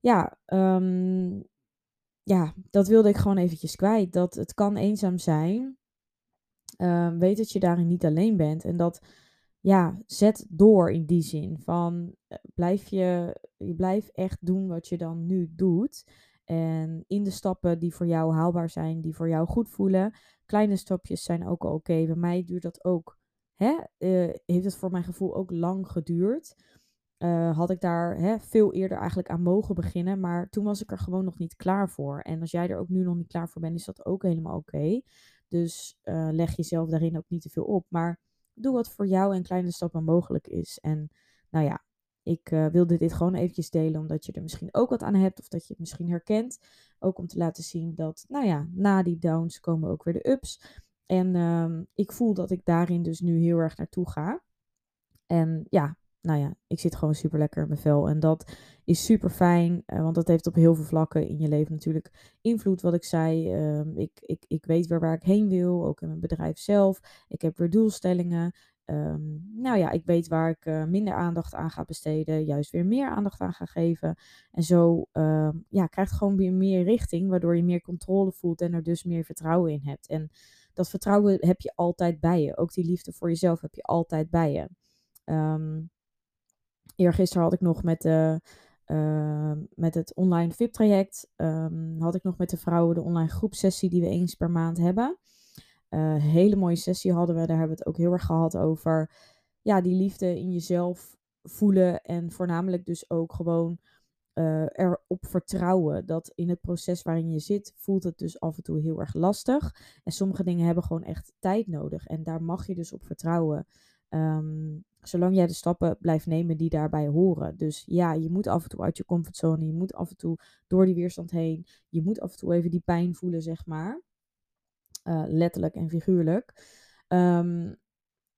ja, 0.00 0.38
um, 0.46 1.44
ja, 2.22 2.54
dat 2.70 2.88
wilde 2.88 3.08
ik 3.08 3.16
gewoon 3.16 3.38
eventjes 3.38 3.76
kwijt. 3.76 4.12
Dat 4.12 4.34
het 4.34 4.54
kan 4.54 4.76
eenzaam 4.76 5.18
zijn. 5.18 5.76
Uh, 6.78 7.16
weet 7.18 7.36
dat 7.36 7.50
je 7.50 7.60
daarin 7.60 7.86
niet 7.86 8.04
alleen 8.04 8.36
bent. 8.36 8.64
En 8.64 8.76
dat 8.76 9.00
ja, 9.64 9.98
zet 10.06 10.46
door 10.48 10.90
in 10.90 11.06
die 11.06 11.22
zin. 11.22 11.58
Van 11.58 12.14
eh, 12.26 12.38
blijf 12.54 12.86
je, 12.86 13.40
je 13.56 13.74
blijft 13.74 14.12
echt 14.12 14.46
doen 14.46 14.66
wat 14.66 14.88
je 14.88 14.98
dan 14.98 15.26
nu 15.26 15.52
doet. 15.54 16.04
En 16.44 17.04
in 17.06 17.22
de 17.22 17.30
stappen 17.30 17.78
die 17.78 17.94
voor 17.94 18.06
jou 18.06 18.34
haalbaar 18.34 18.70
zijn, 18.70 19.00
die 19.00 19.14
voor 19.14 19.28
jou 19.28 19.46
goed 19.46 19.68
voelen. 19.68 20.14
Kleine 20.46 20.76
stapjes 20.76 21.22
zijn 21.22 21.46
ook 21.46 21.64
oké. 21.64 22.06
Bij 22.06 22.14
mij 22.14 22.44
duurt 22.44 22.62
dat 22.62 22.84
ook. 22.84 23.18
Hè? 23.54 23.70
Uh, 23.98 24.34
heeft 24.46 24.64
het 24.64 24.76
voor 24.76 24.90
mijn 24.90 25.04
gevoel 25.04 25.36
ook 25.36 25.50
lang 25.50 25.88
geduurd. 25.88 26.54
Uh, 27.18 27.56
had 27.56 27.70
ik 27.70 27.80
daar 27.80 28.16
hè, 28.16 28.38
veel 28.38 28.72
eerder 28.72 28.98
eigenlijk 28.98 29.28
aan 29.28 29.42
mogen 29.42 29.74
beginnen. 29.74 30.20
Maar 30.20 30.48
toen 30.48 30.64
was 30.64 30.82
ik 30.82 30.90
er 30.90 30.98
gewoon 30.98 31.24
nog 31.24 31.38
niet 31.38 31.56
klaar 31.56 31.90
voor. 31.90 32.20
En 32.20 32.40
als 32.40 32.50
jij 32.50 32.68
er 32.68 32.78
ook 32.78 32.88
nu 32.88 33.02
nog 33.02 33.16
niet 33.16 33.28
klaar 33.28 33.48
voor 33.48 33.60
bent, 33.60 33.76
is 33.76 33.84
dat 33.84 34.06
ook 34.06 34.22
helemaal 34.22 34.56
oké. 34.56 35.00
Dus 35.48 35.98
leg 36.30 36.56
jezelf 36.56 36.88
daarin 36.88 37.16
ook 37.16 37.28
niet 37.28 37.42
te 37.42 37.50
veel 37.50 37.64
op. 37.64 37.86
Maar 37.88 38.20
doe 38.54 38.72
wat 38.72 38.90
voor 38.90 39.06
jou 39.06 39.34
in 39.34 39.42
kleine 39.42 39.72
stappen 39.72 40.04
mogelijk 40.04 40.46
is. 40.46 40.78
En 40.78 41.10
nou 41.50 41.64
ja, 41.64 41.84
ik 42.22 42.50
uh, 42.50 42.66
wilde 42.66 42.96
dit 42.96 43.12
gewoon 43.12 43.34
eventjes 43.34 43.70
delen, 43.70 44.00
omdat 44.00 44.26
je 44.26 44.32
er 44.32 44.42
misschien 44.42 44.74
ook 44.74 44.90
wat 44.90 45.02
aan 45.02 45.14
hebt 45.14 45.40
of 45.40 45.48
dat 45.48 45.62
je 45.62 45.68
het 45.68 45.78
misschien 45.78 46.08
herkent. 46.08 46.58
Ook 46.98 47.18
om 47.18 47.26
te 47.26 47.38
laten 47.38 47.62
zien 47.62 47.94
dat, 47.94 48.24
nou 48.28 48.46
ja, 48.46 48.68
na 48.70 49.02
die 49.02 49.18
downs 49.18 49.60
komen 49.60 49.90
ook 49.90 50.04
weer 50.04 50.14
de 50.14 50.30
ups. 50.30 50.82
En 51.06 51.34
uh, 51.34 51.80
ik 51.94 52.12
voel 52.12 52.34
dat 52.34 52.50
ik 52.50 52.64
daarin 52.64 53.02
dus 53.02 53.20
nu 53.20 53.38
heel 53.38 53.58
erg 53.58 53.76
naartoe 53.76 54.10
ga. 54.10 54.42
En 55.26 55.66
ja, 55.68 55.96
nou 56.24 56.40
ja, 56.40 56.54
ik 56.66 56.80
zit 56.80 56.96
gewoon 56.96 57.14
super 57.14 57.38
lekker 57.38 57.62
in 57.62 57.68
mijn 57.68 57.80
vel. 57.80 58.08
En 58.08 58.20
dat 58.20 58.52
is 58.84 59.04
super 59.04 59.30
fijn, 59.30 59.82
uh, 59.86 60.02
want 60.02 60.14
dat 60.14 60.28
heeft 60.28 60.46
op 60.46 60.54
heel 60.54 60.74
veel 60.74 60.84
vlakken 60.84 61.28
in 61.28 61.38
je 61.38 61.48
leven 61.48 61.72
natuurlijk 61.72 62.36
invloed. 62.40 62.80
Wat 62.80 62.94
ik 62.94 63.04
zei, 63.04 63.54
uh, 63.56 63.96
ik, 63.96 64.10
ik, 64.20 64.44
ik 64.46 64.64
weet 64.64 64.86
weer 64.86 65.00
waar 65.00 65.14
ik 65.14 65.22
heen 65.22 65.48
wil, 65.48 65.86
ook 65.86 66.00
in 66.00 66.08
mijn 66.08 66.20
bedrijf 66.20 66.58
zelf. 66.58 67.24
Ik 67.28 67.42
heb 67.42 67.58
weer 67.58 67.70
doelstellingen. 67.70 68.52
Um, 68.86 69.50
nou 69.56 69.78
ja, 69.78 69.90
ik 69.90 70.04
weet 70.04 70.28
waar 70.28 70.50
ik 70.50 70.66
uh, 70.66 70.84
minder 70.84 71.14
aandacht 71.14 71.54
aan 71.54 71.70
ga 71.70 71.84
besteden, 71.84 72.44
juist 72.44 72.70
weer 72.70 72.86
meer 72.86 73.08
aandacht 73.08 73.40
aan 73.40 73.52
ga 73.52 73.64
geven. 73.64 74.16
En 74.50 74.62
zo 74.62 75.06
uh, 75.12 75.48
ja, 75.68 75.86
krijgt 75.86 76.12
gewoon 76.12 76.36
weer 76.36 76.52
meer 76.52 76.84
richting, 76.84 77.28
waardoor 77.28 77.56
je 77.56 77.64
meer 77.64 77.80
controle 77.80 78.32
voelt 78.32 78.60
en 78.60 78.72
er 78.72 78.82
dus 78.82 79.04
meer 79.04 79.24
vertrouwen 79.24 79.72
in 79.72 79.80
hebt. 79.82 80.08
En 80.08 80.30
dat 80.72 80.88
vertrouwen 80.88 81.46
heb 81.46 81.60
je 81.60 81.72
altijd 81.74 82.20
bij 82.20 82.42
je. 82.42 82.56
Ook 82.56 82.72
die 82.72 82.84
liefde 82.84 83.12
voor 83.12 83.28
jezelf 83.28 83.60
heb 83.60 83.74
je 83.74 83.82
altijd 83.82 84.30
bij 84.30 84.52
je. 84.52 84.68
Um, 85.32 85.90
eergisteren 86.96 87.42
had 87.42 87.52
ik 87.52 87.60
nog 87.60 87.82
met, 87.82 88.00
de, 88.00 88.40
uh, 88.86 89.52
met 89.74 89.94
het 89.94 90.14
online 90.14 90.52
VIP-traject, 90.52 91.30
um, 91.36 91.96
had 92.00 92.14
ik 92.14 92.22
nog 92.22 92.36
met 92.36 92.50
de 92.50 92.56
vrouwen 92.56 92.94
de 92.94 93.02
online 93.02 93.30
groepsessie 93.30 93.90
die 93.90 94.00
we 94.00 94.08
eens 94.08 94.34
per 94.34 94.50
maand 94.50 94.78
hebben. 94.78 95.18
Uh, 95.90 96.14
hele 96.16 96.56
mooie 96.56 96.76
sessie 96.76 97.12
hadden 97.12 97.36
we, 97.36 97.46
daar 97.46 97.58
hebben 97.58 97.76
we 97.76 97.82
het 97.82 97.86
ook 97.86 97.96
heel 97.96 98.12
erg 98.12 98.24
gehad 98.24 98.56
over 98.56 99.10
ja, 99.62 99.80
die 99.80 99.94
liefde 99.94 100.38
in 100.38 100.52
jezelf 100.52 101.16
voelen 101.42 102.02
en 102.02 102.32
voornamelijk 102.32 102.86
dus 102.86 103.10
ook 103.10 103.32
gewoon 103.32 103.78
uh, 104.34 104.66
erop 104.72 105.26
vertrouwen 105.26 106.06
dat 106.06 106.32
in 106.34 106.48
het 106.48 106.60
proces 106.60 107.02
waarin 107.02 107.30
je 107.30 107.38
zit, 107.38 107.72
voelt 107.76 108.04
het 108.04 108.18
dus 108.18 108.40
af 108.40 108.56
en 108.56 108.62
toe 108.62 108.80
heel 108.80 109.00
erg 109.00 109.14
lastig. 109.14 109.76
En 110.04 110.12
sommige 110.12 110.44
dingen 110.44 110.66
hebben 110.66 110.84
gewoon 110.84 111.02
echt 111.02 111.32
tijd 111.38 111.66
nodig. 111.66 112.06
En 112.06 112.22
daar 112.22 112.42
mag 112.42 112.66
je 112.66 112.74
dus 112.74 112.92
op 112.92 113.04
vertrouwen. 113.04 113.66
Um, 114.14 114.84
zolang 115.00 115.34
jij 115.34 115.46
de 115.46 115.52
stappen 115.52 115.96
blijft 116.00 116.26
nemen 116.26 116.56
die 116.56 116.70
daarbij 116.70 117.06
horen. 117.06 117.56
Dus 117.56 117.82
ja, 117.86 118.12
je 118.12 118.30
moet 118.30 118.46
af 118.46 118.62
en 118.62 118.68
toe 118.68 118.82
uit 118.82 118.96
je 118.96 119.04
comfortzone. 119.04 119.66
Je 119.66 119.72
moet 119.72 119.94
af 119.94 120.10
en 120.10 120.16
toe 120.16 120.38
door 120.66 120.84
die 120.84 120.94
weerstand 120.94 121.30
heen. 121.30 121.66
Je 121.88 122.02
moet 122.02 122.20
af 122.20 122.32
en 122.32 122.38
toe 122.38 122.54
even 122.54 122.70
die 122.70 122.82
pijn 122.84 123.14
voelen, 123.14 123.42
zeg 123.42 123.66
maar. 123.66 124.02
Uh, 125.04 125.24
letterlijk 125.26 125.74
en 125.74 125.88
figuurlijk. 125.88 126.52
Um, 127.08 127.76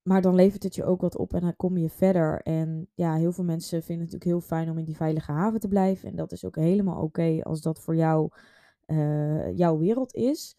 maar 0.03 0.23
dan 0.23 0.35
levert 0.35 0.63
het 0.63 0.75
je 0.75 0.85
ook 0.85 1.01
wat 1.01 1.17
op 1.17 1.35
en 1.35 1.41
dan 1.41 1.57
kom 1.57 1.77
je 1.77 1.91
verder. 1.91 2.41
En 2.43 2.89
ja, 2.95 3.15
heel 3.15 3.33
veel 3.33 3.45
mensen 3.45 3.83
vinden 3.83 4.05
het 4.05 4.13
natuurlijk 4.13 4.41
heel 4.41 4.57
fijn 4.59 4.71
om 4.71 4.79
in 4.79 4.85
die 4.85 4.97
veilige 4.97 5.33
haven 5.33 5.61
te 5.61 5.69
blijven. 5.69 6.09
En 6.09 6.17
dat 6.17 6.33
is 6.33 6.45
ook 6.45 6.57
helemaal 6.57 7.03
oké 7.03 7.43
als 7.43 7.61
dat 7.61 7.81
voor 7.81 7.97
jou 7.97 8.31
uh, 8.87 9.57
jouw 9.57 9.79
wereld 9.79 10.15
is. 10.15 10.57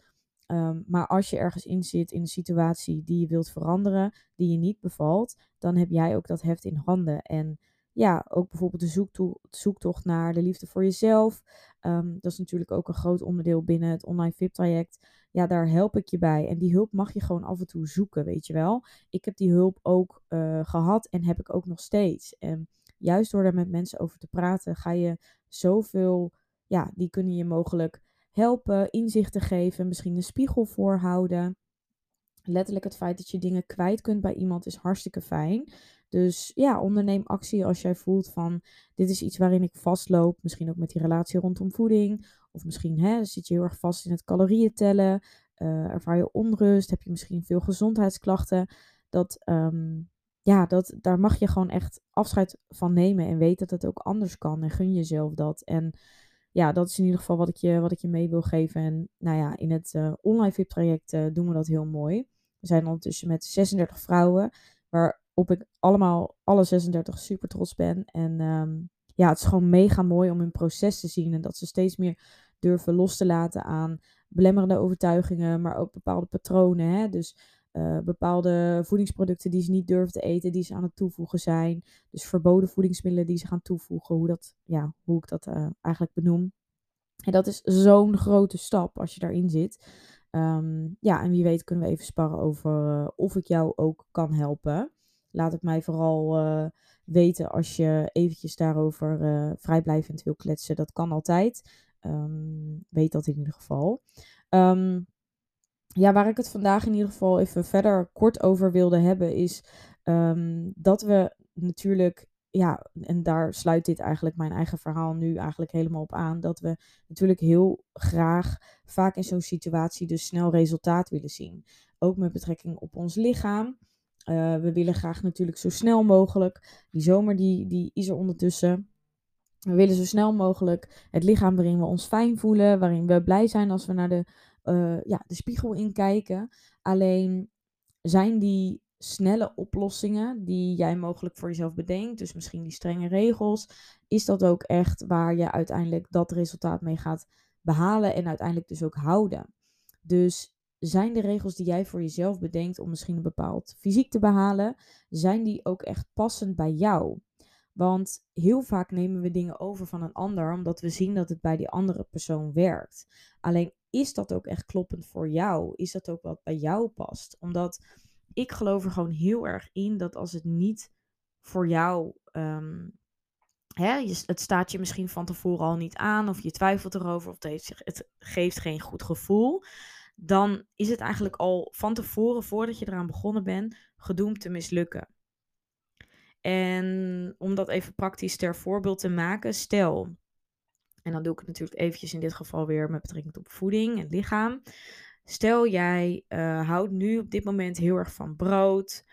Um, 0.52 0.84
maar 0.86 1.06
als 1.06 1.30
je 1.30 1.38
ergens 1.38 1.64
in 1.64 1.82
zit 1.82 2.10
in 2.10 2.20
een 2.20 2.26
situatie 2.26 3.02
die 3.04 3.20
je 3.20 3.26
wilt 3.26 3.50
veranderen, 3.50 4.14
die 4.34 4.50
je 4.50 4.58
niet 4.58 4.80
bevalt, 4.80 5.36
dan 5.58 5.76
heb 5.76 5.90
jij 5.90 6.16
ook 6.16 6.26
dat 6.26 6.42
heft 6.42 6.64
in 6.64 6.76
handen. 6.76 7.22
En 7.22 7.58
ja, 7.92 8.24
ook 8.28 8.48
bijvoorbeeld 8.50 8.82
de 8.82 8.88
zoekto 8.88 9.34
zoektocht 9.50 10.04
naar 10.04 10.32
de 10.32 10.42
liefde 10.42 10.66
voor 10.66 10.82
jezelf. 10.82 11.42
Um, 11.80 12.18
dat 12.20 12.32
is 12.32 12.38
natuurlijk 12.38 12.70
ook 12.70 12.88
een 12.88 12.94
groot 12.94 13.22
onderdeel 13.22 13.62
binnen 13.62 13.90
het 13.90 14.04
online 14.04 14.32
VIP-traject. 14.32 14.98
Ja, 15.30 15.46
daar 15.46 15.68
help 15.68 15.96
ik 15.96 16.08
je 16.08 16.18
bij. 16.18 16.48
En 16.48 16.58
die 16.58 16.72
hulp 16.72 16.92
mag 16.92 17.12
je 17.12 17.20
gewoon 17.20 17.44
af 17.44 17.60
en 17.60 17.66
toe 17.66 17.88
zoeken, 17.88 18.24
weet 18.24 18.46
je 18.46 18.52
wel. 18.52 18.84
Ik 19.10 19.24
heb 19.24 19.36
die 19.36 19.50
hulp 19.50 19.78
ook 19.82 20.22
uh, 20.28 20.64
gehad 20.64 21.06
en 21.06 21.24
heb 21.24 21.38
ik 21.38 21.54
ook 21.54 21.66
nog 21.66 21.80
steeds. 21.80 22.36
En 22.38 22.68
juist 22.96 23.30
door 23.30 23.42
daar 23.42 23.54
met 23.54 23.70
mensen 23.70 23.98
over 23.98 24.18
te 24.18 24.26
praten, 24.26 24.76
ga 24.76 24.92
je 24.92 25.18
zoveel, 25.48 26.32
ja, 26.66 26.90
die 26.94 27.10
kunnen 27.10 27.34
je 27.34 27.44
mogelijk 27.44 28.02
helpen, 28.38 28.90
inzichten 28.90 29.40
geven, 29.40 29.88
misschien 29.88 30.16
een 30.16 30.22
spiegel 30.22 30.64
voorhouden. 30.64 31.56
letterlijk 32.42 32.84
het 32.84 32.96
feit 32.96 33.16
dat 33.16 33.30
je 33.30 33.38
dingen 33.38 33.66
kwijt 33.66 34.00
kunt 34.00 34.20
bij 34.20 34.34
iemand 34.34 34.66
is 34.66 34.76
hartstikke 34.76 35.20
fijn. 35.20 35.72
Dus 36.08 36.52
ja, 36.54 36.80
onderneem 36.80 37.22
actie 37.24 37.66
als 37.66 37.82
jij 37.82 37.94
voelt 37.94 38.30
van 38.30 38.60
dit 38.94 39.10
is 39.10 39.22
iets 39.22 39.38
waarin 39.38 39.62
ik 39.62 39.74
vastloop. 39.74 40.38
Misschien 40.42 40.70
ook 40.70 40.76
met 40.76 40.90
die 40.90 41.02
relatie 41.02 41.40
rondom 41.40 41.72
voeding. 41.72 42.26
Of 42.50 42.64
misschien 42.64 42.98
hè, 42.98 43.24
zit 43.24 43.46
je 43.46 43.54
heel 43.54 43.62
erg 43.62 43.78
vast 43.78 44.06
in 44.06 44.10
het 44.10 44.24
calorieën 44.24 44.72
tellen. 44.72 45.22
Uh, 45.58 45.68
ervaar 45.68 46.16
je 46.16 46.32
onrust. 46.32 46.90
Heb 46.90 47.02
je 47.02 47.10
misschien 47.10 47.44
veel 47.44 47.60
gezondheidsklachten. 47.60 48.68
Dat, 49.08 49.36
ehm, 49.44 50.00
ja, 50.42 50.66
dat, 50.66 50.94
daar 51.00 51.20
mag 51.20 51.38
je 51.38 51.46
gewoon 51.46 51.70
echt 51.70 52.00
afscheid 52.10 52.58
van 52.68 52.92
nemen. 52.92 53.26
En 53.26 53.38
weet 53.38 53.58
dat 53.58 53.70
het 53.70 53.86
ook 53.86 53.98
anders 53.98 54.38
kan. 54.38 54.62
En 54.62 54.70
gun 54.70 54.92
jezelf 54.92 55.34
dat. 55.34 55.62
En 55.62 55.92
ja, 56.50 56.72
dat 56.72 56.88
is 56.88 56.98
in 56.98 57.04
ieder 57.04 57.20
geval 57.20 57.36
wat 57.36 57.48
ik 57.48 57.56
je, 57.56 57.80
wat 57.80 57.92
ik 57.92 57.98
je 57.98 58.08
mee 58.08 58.28
wil 58.28 58.42
geven. 58.42 58.80
En 58.80 59.08
nou 59.18 59.36
ja, 59.36 59.56
in 59.56 59.70
het 59.70 59.92
uh, 59.96 60.12
online 60.20 60.52
VIP 60.52 60.68
traject 60.68 61.12
uh, 61.12 61.26
doen 61.32 61.48
we 61.48 61.54
dat 61.54 61.66
heel 61.66 61.84
mooi. 61.84 62.26
We 62.58 62.66
zijn 62.66 62.86
ondertussen 62.86 63.28
met 63.28 63.44
36 63.44 64.00
vrouwen, 64.00 64.50
waarop 64.88 65.50
ik 65.50 65.64
allemaal, 65.78 66.36
alle 66.44 66.64
36 66.64 67.18
super 67.18 67.48
trots 67.48 67.74
ben. 67.74 68.04
En 68.04 68.40
um, 68.40 68.90
ja, 69.14 69.28
het 69.28 69.38
is 69.38 69.44
gewoon 69.44 69.68
mega 69.68 70.02
mooi 70.02 70.30
om 70.30 70.38
hun 70.38 70.50
proces 70.50 71.00
te 71.00 71.08
zien 71.08 71.34
en 71.34 71.40
dat 71.40 71.56
ze 71.56 71.66
steeds 71.66 71.96
meer 71.96 72.18
durven 72.58 72.94
los 72.94 73.16
te 73.16 73.26
laten 73.26 73.64
aan 73.64 73.98
belemmerende 74.28 74.78
overtuigingen, 74.78 75.60
maar 75.60 75.76
ook 75.76 75.92
bepaalde 75.92 76.26
patronen. 76.26 76.86
Hè? 76.86 77.08
Dus 77.08 77.36
uh, 77.78 77.98
bepaalde 77.98 78.80
voedingsproducten 78.84 79.50
die 79.50 79.62
ze 79.62 79.70
niet 79.70 79.86
durven 79.86 80.12
te 80.12 80.20
eten, 80.20 80.52
die 80.52 80.62
ze 80.62 80.74
aan 80.74 80.82
het 80.82 80.96
toevoegen 80.96 81.38
zijn. 81.38 81.84
Dus 82.10 82.24
verboden 82.24 82.68
voedingsmiddelen 82.68 83.26
die 83.26 83.36
ze 83.36 83.46
gaan 83.46 83.62
toevoegen, 83.62 84.14
hoe, 84.14 84.26
dat, 84.26 84.54
ja, 84.64 84.94
hoe 85.02 85.16
ik 85.16 85.28
dat 85.28 85.46
uh, 85.46 85.66
eigenlijk 85.80 86.14
benoem. 86.14 86.52
En 87.24 87.32
dat 87.32 87.46
is 87.46 87.60
zo'n 87.60 88.16
grote 88.16 88.58
stap 88.58 88.98
als 88.98 89.14
je 89.14 89.20
daarin 89.20 89.48
zit. 89.48 89.86
Um, 90.30 90.96
ja, 91.00 91.22
en 91.22 91.30
wie 91.30 91.42
weet 91.42 91.64
kunnen 91.64 91.84
we 91.84 91.90
even 91.90 92.04
sparren 92.04 92.38
over 92.38 93.00
uh, 93.00 93.08
of 93.16 93.36
ik 93.36 93.46
jou 93.46 93.72
ook 93.76 94.06
kan 94.10 94.32
helpen. 94.32 94.92
Laat 95.30 95.52
het 95.52 95.62
mij 95.62 95.82
vooral 95.82 96.70
weten 97.04 97.50
als 97.50 97.76
je 97.76 98.10
eventjes 98.12 98.56
daarover 98.56 99.18
vrijblijvend 99.58 100.22
wil 100.22 100.34
kletsen. 100.34 100.76
Dat 100.76 100.92
kan 100.92 101.12
altijd. 101.12 101.70
Um, 102.02 102.84
weet 102.88 103.12
dat 103.12 103.26
in 103.26 103.36
ieder 103.36 103.52
geval. 103.52 104.02
Um, 104.48 105.06
ja, 105.98 106.12
waar 106.12 106.28
ik 106.28 106.36
het 106.36 106.48
vandaag 106.48 106.86
in 106.86 106.92
ieder 106.92 107.08
geval 107.08 107.40
even 107.40 107.64
verder 107.64 108.10
kort 108.12 108.42
over 108.42 108.72
wilde 108.72 108.98
hebben, 108.98 109.34
is 109.34 109.64
dat 110.74 111.02
we 111.02 111.34
natuurlijk 111.52 112.28
ja, 112.50 112.86
en 113.00 113.22
daar 113.22 113.54
sluit 113.54 113.84
dit 113.84 113.98
eigenlijk 113.98 114.36
mijn 114.36 114.52
eigen 114.52 114.78
verhaal 114.78 115.14
nu 115.14 115.36
eigenlijk 115.36 115.70
helemaal 115.70 116.02
op 116.02 116.12
aan. 116.12 116.40
Dat 116.40 116.60
we 116.60 116.76
natuurlijk 117.08 117.40
heel 117.40 117.84
graag 117.92 118.56
vaak 118.84 119.16
in 119.16 119.24
zo'n 119.24 119.40
situatie 119.40 120.06
dus 120.06 120.26
snel 120.26 120.50
resultaat 120.50 121.08
willen 121.08 121.28
zien. 121.28 121.64
Ook 121.98 122.16
met 122.16 122.32
betrekking 122.32 122.76
op 122.76 122.96
ons 122.96 123.14
lichaam. 123.14 123.78
Uh, 124.30 124.56
we 124.56 124.72
willen 124.72 124.94
graag 124.94 125.22
natuurlijk 125.22 125.58
zo 125.58 125.68
snel 125.68 126.02
mogelijk. 126.02 126.86
Die 126.90 127.02
zomer 127.02 127.36
die, 127.36 127.66
die 127.66 127.90
is 127.94 128.08
er 128.08 128.14
ondertussen. 128.14 128.88
We 129.60 129.74
willen 129.74 129.94
zo 129.94 130.04
snel 130.04 130.32
mogelijk 130.32 131.06
het 131.10 131.22
lichaam 131.22 131.56
waarin 131.56 131.78
we 131.78 131.84
ons 131.84 132.06
fijn 132.06 132.38
voelen. 132.38 132.78
Waarin 132.78 133.06
we 133.06 133.22
blij 133.22 133.46
zijn 133.46 133.70
als 133.70 133.86
we 133.86 133.92
naar 133.92 134.08
de, 134.08 134.24
uh, 134.70 135.02
ja, 135.02 135.24
de 135.26 135.34
spiegel 135.34 135.74
inkijken. 135.74 136.48
Alleen 136.82 137.50
zijn 138.02 138.38
die 138.38 138.82
snelle 138.98 139.52
oplossingen 139.54 140.44
die 140.44 140.76
jij 140.76 140.96
mogelijk 140.96 141.36
voor 141.36 141.48
jezelf 141.48 141.74
bedenkt, 141.74 142.18
dus 142.18 142.32
misschien 142.32 142.62
die 142.62 142.72
strenge 142.72 143.08
regels, 143.08 143.68
is 144.08 144.24
dat 144.24 144.44
ook 144.44 144.62
echt 144.62 145.06
waar 145.06 145.36
je 145.36 145.50
uiteindelijk 145.52 146.06
dat 146.10 146.32
resultaat 146.32 146.80
mee 146.80 146.96
gaat 146.96 147.26
behalen 147.60 148.14
en 148.14 148.26
uiteindelijk 148.26 148.68
dus 148.68 148.82
ook 148.82 148.94
houden. 148.94 149.54
Dus 150.00 150.54
zijn 150.78 151.12
de 151.12 151.20
regels 151.20 151.54
die 151.54 151.66
jij 151.66 151.86
voor 151.86 152.00
jezelf 152.00 152.38
bedenkt 152.38 152.78
om 152.78 152.88
misschien 152.88 153.16
een 153.16 153.22
bepaald 153.22 153.74
fysiek 153.78 154.10
te 154.10 154.18
behalen, 154.18 154.76
zijn 155.08 155.42
die 155.42 155.64
ook 155.64 155.82
echt 155.82 156.06
passend 156.12 156.56
bij 156.56 156.72
jou? 156.72 157.18
Want 157.72 158.24
heel 158.32 158.62
vaak 158.62 158.90
nemen 158.90 159.20
we 159.20 159.30
dingen 159.30 159.60
over 159.60 159.86
van 159.86 160.02
een 160.02 160.12
ander 160.12 160.52
omdat 160.52 160.80
we 160.80 160.88
zien 160.88 161.14
dat 161.14 161.28
het 161.28 161.40
bij 161.40 161.56
die 161.56 161.68
andere 161.68 162.02
persoon 162.10 162.52
werkt. 162.52 163.06
Alleen 163.40 163.72
is 163.90 164.14
dat 164.14 164.32
ook 164.32 164.46
echt 164.46 164.64
kloppend 164.64 165.06
voor 165.06 165.28
jou? 165.28 165.72
Is 165.76 165.92
dat 165.92 166.08
ook 166.08 166.22
wat 166.22 166.42
bij 166.42 166.56
jou 166.56 166.88
past? 166.88 167.36
Omdat 167.40 167.84
ik 168.32 168.52
geloof 168.52 168.84
er 168.84 168.90
gewoon 168.90 169.10
heel 169.10 169.46
erg 169.46 169.68
in 169.72 169.96
dat 169.96 170.16
als 170.16 170.32
het 170.32 170.44
niet 170.44 170.92
voor 171.40 171.68
jou. 171.68 172.12
Um, 172.32 172.98
hè, 173.74 174.06
het 174.26 174.40
staat 174.40 174.72
je 174.72 174.78
misschien 174.78 175.08
van 175.08 175.24
tevoren 175.24 175.66
al 175.66 175.76
niet 175.76 175.96
aan, 175.96 176.28
of 176.28 176.40
je 176.40 176.50
twijfelt 176.50 176.94
erover, 176.94 177.30
of 177.30 177.42
het, 177.42 177.72
het 177.84 178.08
geeft 178.18 178.60
geen 178.60 178.80
goed 178.80 179.02
gevoel. 179.02 179.62
Dan 180.14 180.64
is 180.76 180.88
het 180.88 181.00
eigenlijk 181.00 181.36
al 181.36 181.72
van 181.76 181.94
tevoren, 181.94 182.42
voordat 182.42 182.78
je 182.78 182.86
eraan 182.86 183.06
begonnen 183.06 183.44
bent, 183.44 183.76
gedoemd 183.96 184.40
te 184.40 184.48
mislukken. 184.48 185.08
En 186.40 187.34
om 187.38 187.54
dat 187.54 187.68
even 187.68 187.94
praktisch 187.94 188.36
ter 188.36 188.56
voorbeeld 188.56 188.98
te 188.98 189.08
maken, 189.08 189.54
stel, 189.54 190.16
en 191.02 191.12
dan 191.12 191.22
doe 191.22 191.32
ik 191.32 191.38
het 191.38 191.48
natuurlijk 191.48 191.80
eventjes 191.80 192.14
in 192.14 192.20
dit 192.20 192.34
geval 192.34 192.66
weer 192.66 192.90
met 192.90 193.00
betrekking 193.00 193.34
tot 193.34 193.52
voeding 193.52 193.98
en 193.98 194.06
lichaam. 194.08 194.62
Stel 195.24 195.66
jij 195.66 196.24
uh, 196.28 196.68
houdt 196.68 196.90
nu 196.90 197.18
op 197.18 197.30
dit 197.30 197.44
moment 197.44 197.76
heel 197.76 197.96
erg 197.96 198.12
van 198.12 198.36
brood. 198.36 199.04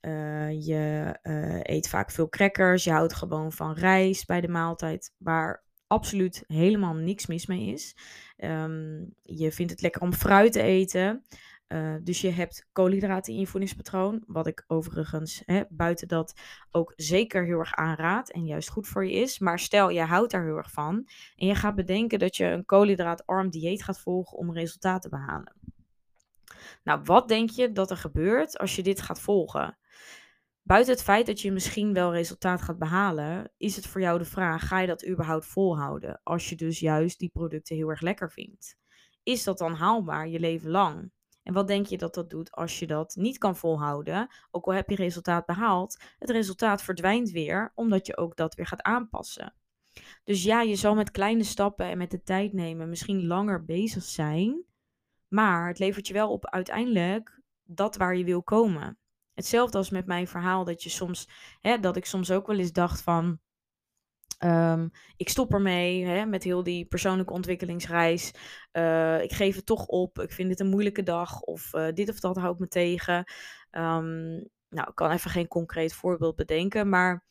Uh, 0.00 0.66
je 0.66 1.16
uh, 1.22 1.60
eet 1.62 1.88
vaak 1.88 2.10
veel 2.10 2.28
crackers. 2.28 2.84
Je 2.84 2.90
houdt 2.90 3.14
gewoon 3.14 3.52
van 3.52 3.74
rijst 3.74 4.26
bij 4.26 4.40
de 4.40 4.48
maaltijd. 4.48 5.12
Waar 5.16 5.64
absoluut 5.86 6.44
helemaal 6.46 6.94
niks 6.94 7.26
mis 7.26 7.46
mee 7.46 7.66
is. 7.66 7.96
Um, 8.36 9.14
je 9.22 9.52
vindt 9.52 9.72
het 9.72 9.80
lekker 9.80 10.02
om 10.02 10.12
fruit 10.12 10.52
te 10.52 10.62
eten. 10.62 11.24
Uh, 11.68 11.94
dus 12.02 12.20
je 12.20 12.30
hebt 12.30 12.68
koolhydraten 12.72 13.32
in 13.32 13.38
je 13.38 13.46
voedingspatroon. 13.46 14.22
Wat 14.26 14.46
ik 14.46 14.64
overigens 14.66 15.42
hè, 15.44 15.62
buiten 15.68 16.08
dat 16.08 16.40
ook 16.70 16.92
zeker 16.96 17.44
heel 17.44 17.58
erg 17.58 17.74
aanraad. 17.74 18.30
En 18.30 18.46
juist 18.46 18.68
goed 18.68 18.86
voor 18.86 19.06
je 19.06 19.12
is. 19.12 19.38
Maar 19.38 19.58
stel, 19.58 19.88
je 19.88 20.00
houdt 20.00 20.30
daar 20.30 20.44
heel 20.44 20.56
erg 20.56 20.70
van. 20.70 21.08
En 21.36 21.46
je 21.46 21.54
gaat 21.54 21.74
bedenken 21.74 22.18
dat 22.18 22.36
je 22.36 22.44
een 22.44 22.64
koolhydraatarm 22.64 23.50
dieet 23.50 23.82
gaat 23.82 24.00
volgen 24.00 24.38
om 24.38 24.52
resultaten 24.52 25.10
te 25.10 25.16
behalen. 25.16 25.54
Nou, 26.84 27.00
wat 27.04 27.28
denk 27.28 27.50
je 27.50 27.72
dat 27.72 27.90
er 27.90 27.96
gebeurt 27.96 28.58
als 28.58 28.76
je 28.76 28.82
dit 28.82 29.00
gaat 29.00 29.20
volgen? 29.20 29.78
Buiten 30.62 30.92
het 30.92 31.02
feit 31.02 31.26
dat 31.26 31.40
je 31.40 31.52
misschien 31.52 31.92
wel 31.92 32.12
resultaat 32.12 32.62
gaat 32.62 32.78
behalen, 32.78 33.52
is 33.56 33.76
het 33.76 33.86
voor 33.86 34.00
jou 34.00 34.18
de 34.18 34.24
vraag: 34.24 34.68
ga 34.68 34.80
je 34.80 34.86
dat 34.86 35.06
überhaupt 35.06 35.46
volhouden? 35.46 36.20
Als 36.22 36.48
je 36.48 36.56
dus 36.56 36.78
juist 36.78 37.18
die 37.18 37.28
producten 37.28 37.76
heel 37.76 37.88
erg 37.88 38.00
lekker 38.00 38.30
vindt. 38.30 38.76
Is 39.22 39.44
dat 39.44 39.58
dan 39.58 39.74
haalbaar 39.74 40.28
je 40.28 40.40
leven 40.40 40.70
lang? 40.70 41.10
En 41.46 41.52
wat 41.52 41.68
denk 41.68 41.86
je 41.86 41.98
dat 41.98 42.14
dat 42.14 42.30
doet 42.30 42.52
als 42.52 42.78
je 42.78 42.86
dat 42.86 43.16
niet 43.18 43.38
kan 43.38 43.56
volhouden? 43.56 44.28
Ook 44.50 44.66
al 44.66 44.72
heb 44.72 44.90
je 44.90 44.96
resultaat 44.96 45.46
behaald, 45.46 46.02
het 46.18 46.30
resultaat 46.30 46.82
verdwijnt 46.82 47.30
weer, 47.30 47.72
omdat 47.74 48.06
je 48.06 48.16
ook 48.16 48.36
dat 48.36 48.54
weer 48.54 48.66
gaat 48.66 48.82
aanpassen. 48.82 49.54
Dus 50.24 50.42
ja, 50.42 50.62
je 50.62 50.76
zal 50.76 50.94
met 50.94 51.10
kleine 51.10 51.44
stappen 51.44 51.86
en 51.86 51.98
met 51.98 52.10
de 52.10 52.22
tijd 52.22 52.52
nemen 52.52 52.88
misschien 52.88 53.26
langer 53.26 53.64
bezig 53.64 54.02
zijn, 54.02 54.64
maar 55.28 55.68
het 55.68 55.78
levert 55.78 56.06
je 56.06 56.12
wel 56.12 56.30
op 56.30 56.46
uiteindelijk 56.46 57.40
dat 57.62 57.96
waar 57.96 58.16
je 58.16 58.24
wil 58.24 58.42
komen. 58.42 58.98
Hetzelfde 59.34 59.78
als 59.78 59.90
met 59.90 60.06
mijn 60.06 60.28
verhaal, 60.28 60.64
dat 60.64 60.82
je 60.82 60.90
soms, 60.90 61.28
hè, 61.60 61.78
dat 61.78 61.96
ik 61.96 62.06
soms 62.06 62.30
ook 62.30 62.46
wel 62.46 62.58
eens 62.58 62.72
dacht 62.72 63.02
van, 63.02 63.40
um, 64.38 64.90
ik 65.16 65.28
stop 65.28 65.52
ermee 65.52 66.04
hè, 66.04 66.26
met 66.26 66.44
heel 66.44 66.62
die 66.62 66.86
persoonlijke 66.86 67.32
ontwikkelingsreis. 67.32 68.34
Uh, 68.72 69.22
ik 69.22 69.32
geef 69.32 69.56
het 69.56 69.66
toch 69.66 69.86
op. 69.86 70.18
Ik 70.18 70.32
vind 70.32 70.50
het 70.50 70.60
een 70.60 70.68
moeilijke 70.68 71.02
dag. 71.02 71.40
Of 71.40 71.74
uh, 71.74 71.88
dit 71.92 72.08
of 72.08 72.20
dat 72.20 72.36
houdt 72.36 72.58
me 72.58 72.68
tegen. 72.68 73.16
Um, 73.70 74.48
nou, 74.68 74.88
ik 74.88 74.94
kan 74.94 75.10
even 75.10 75.30
geen 75.30 75.48
concreet 75.48 75.94
voorbeeld 75.94 76.36
bedenken. 76.36 76.88
Maar 76.88 77.24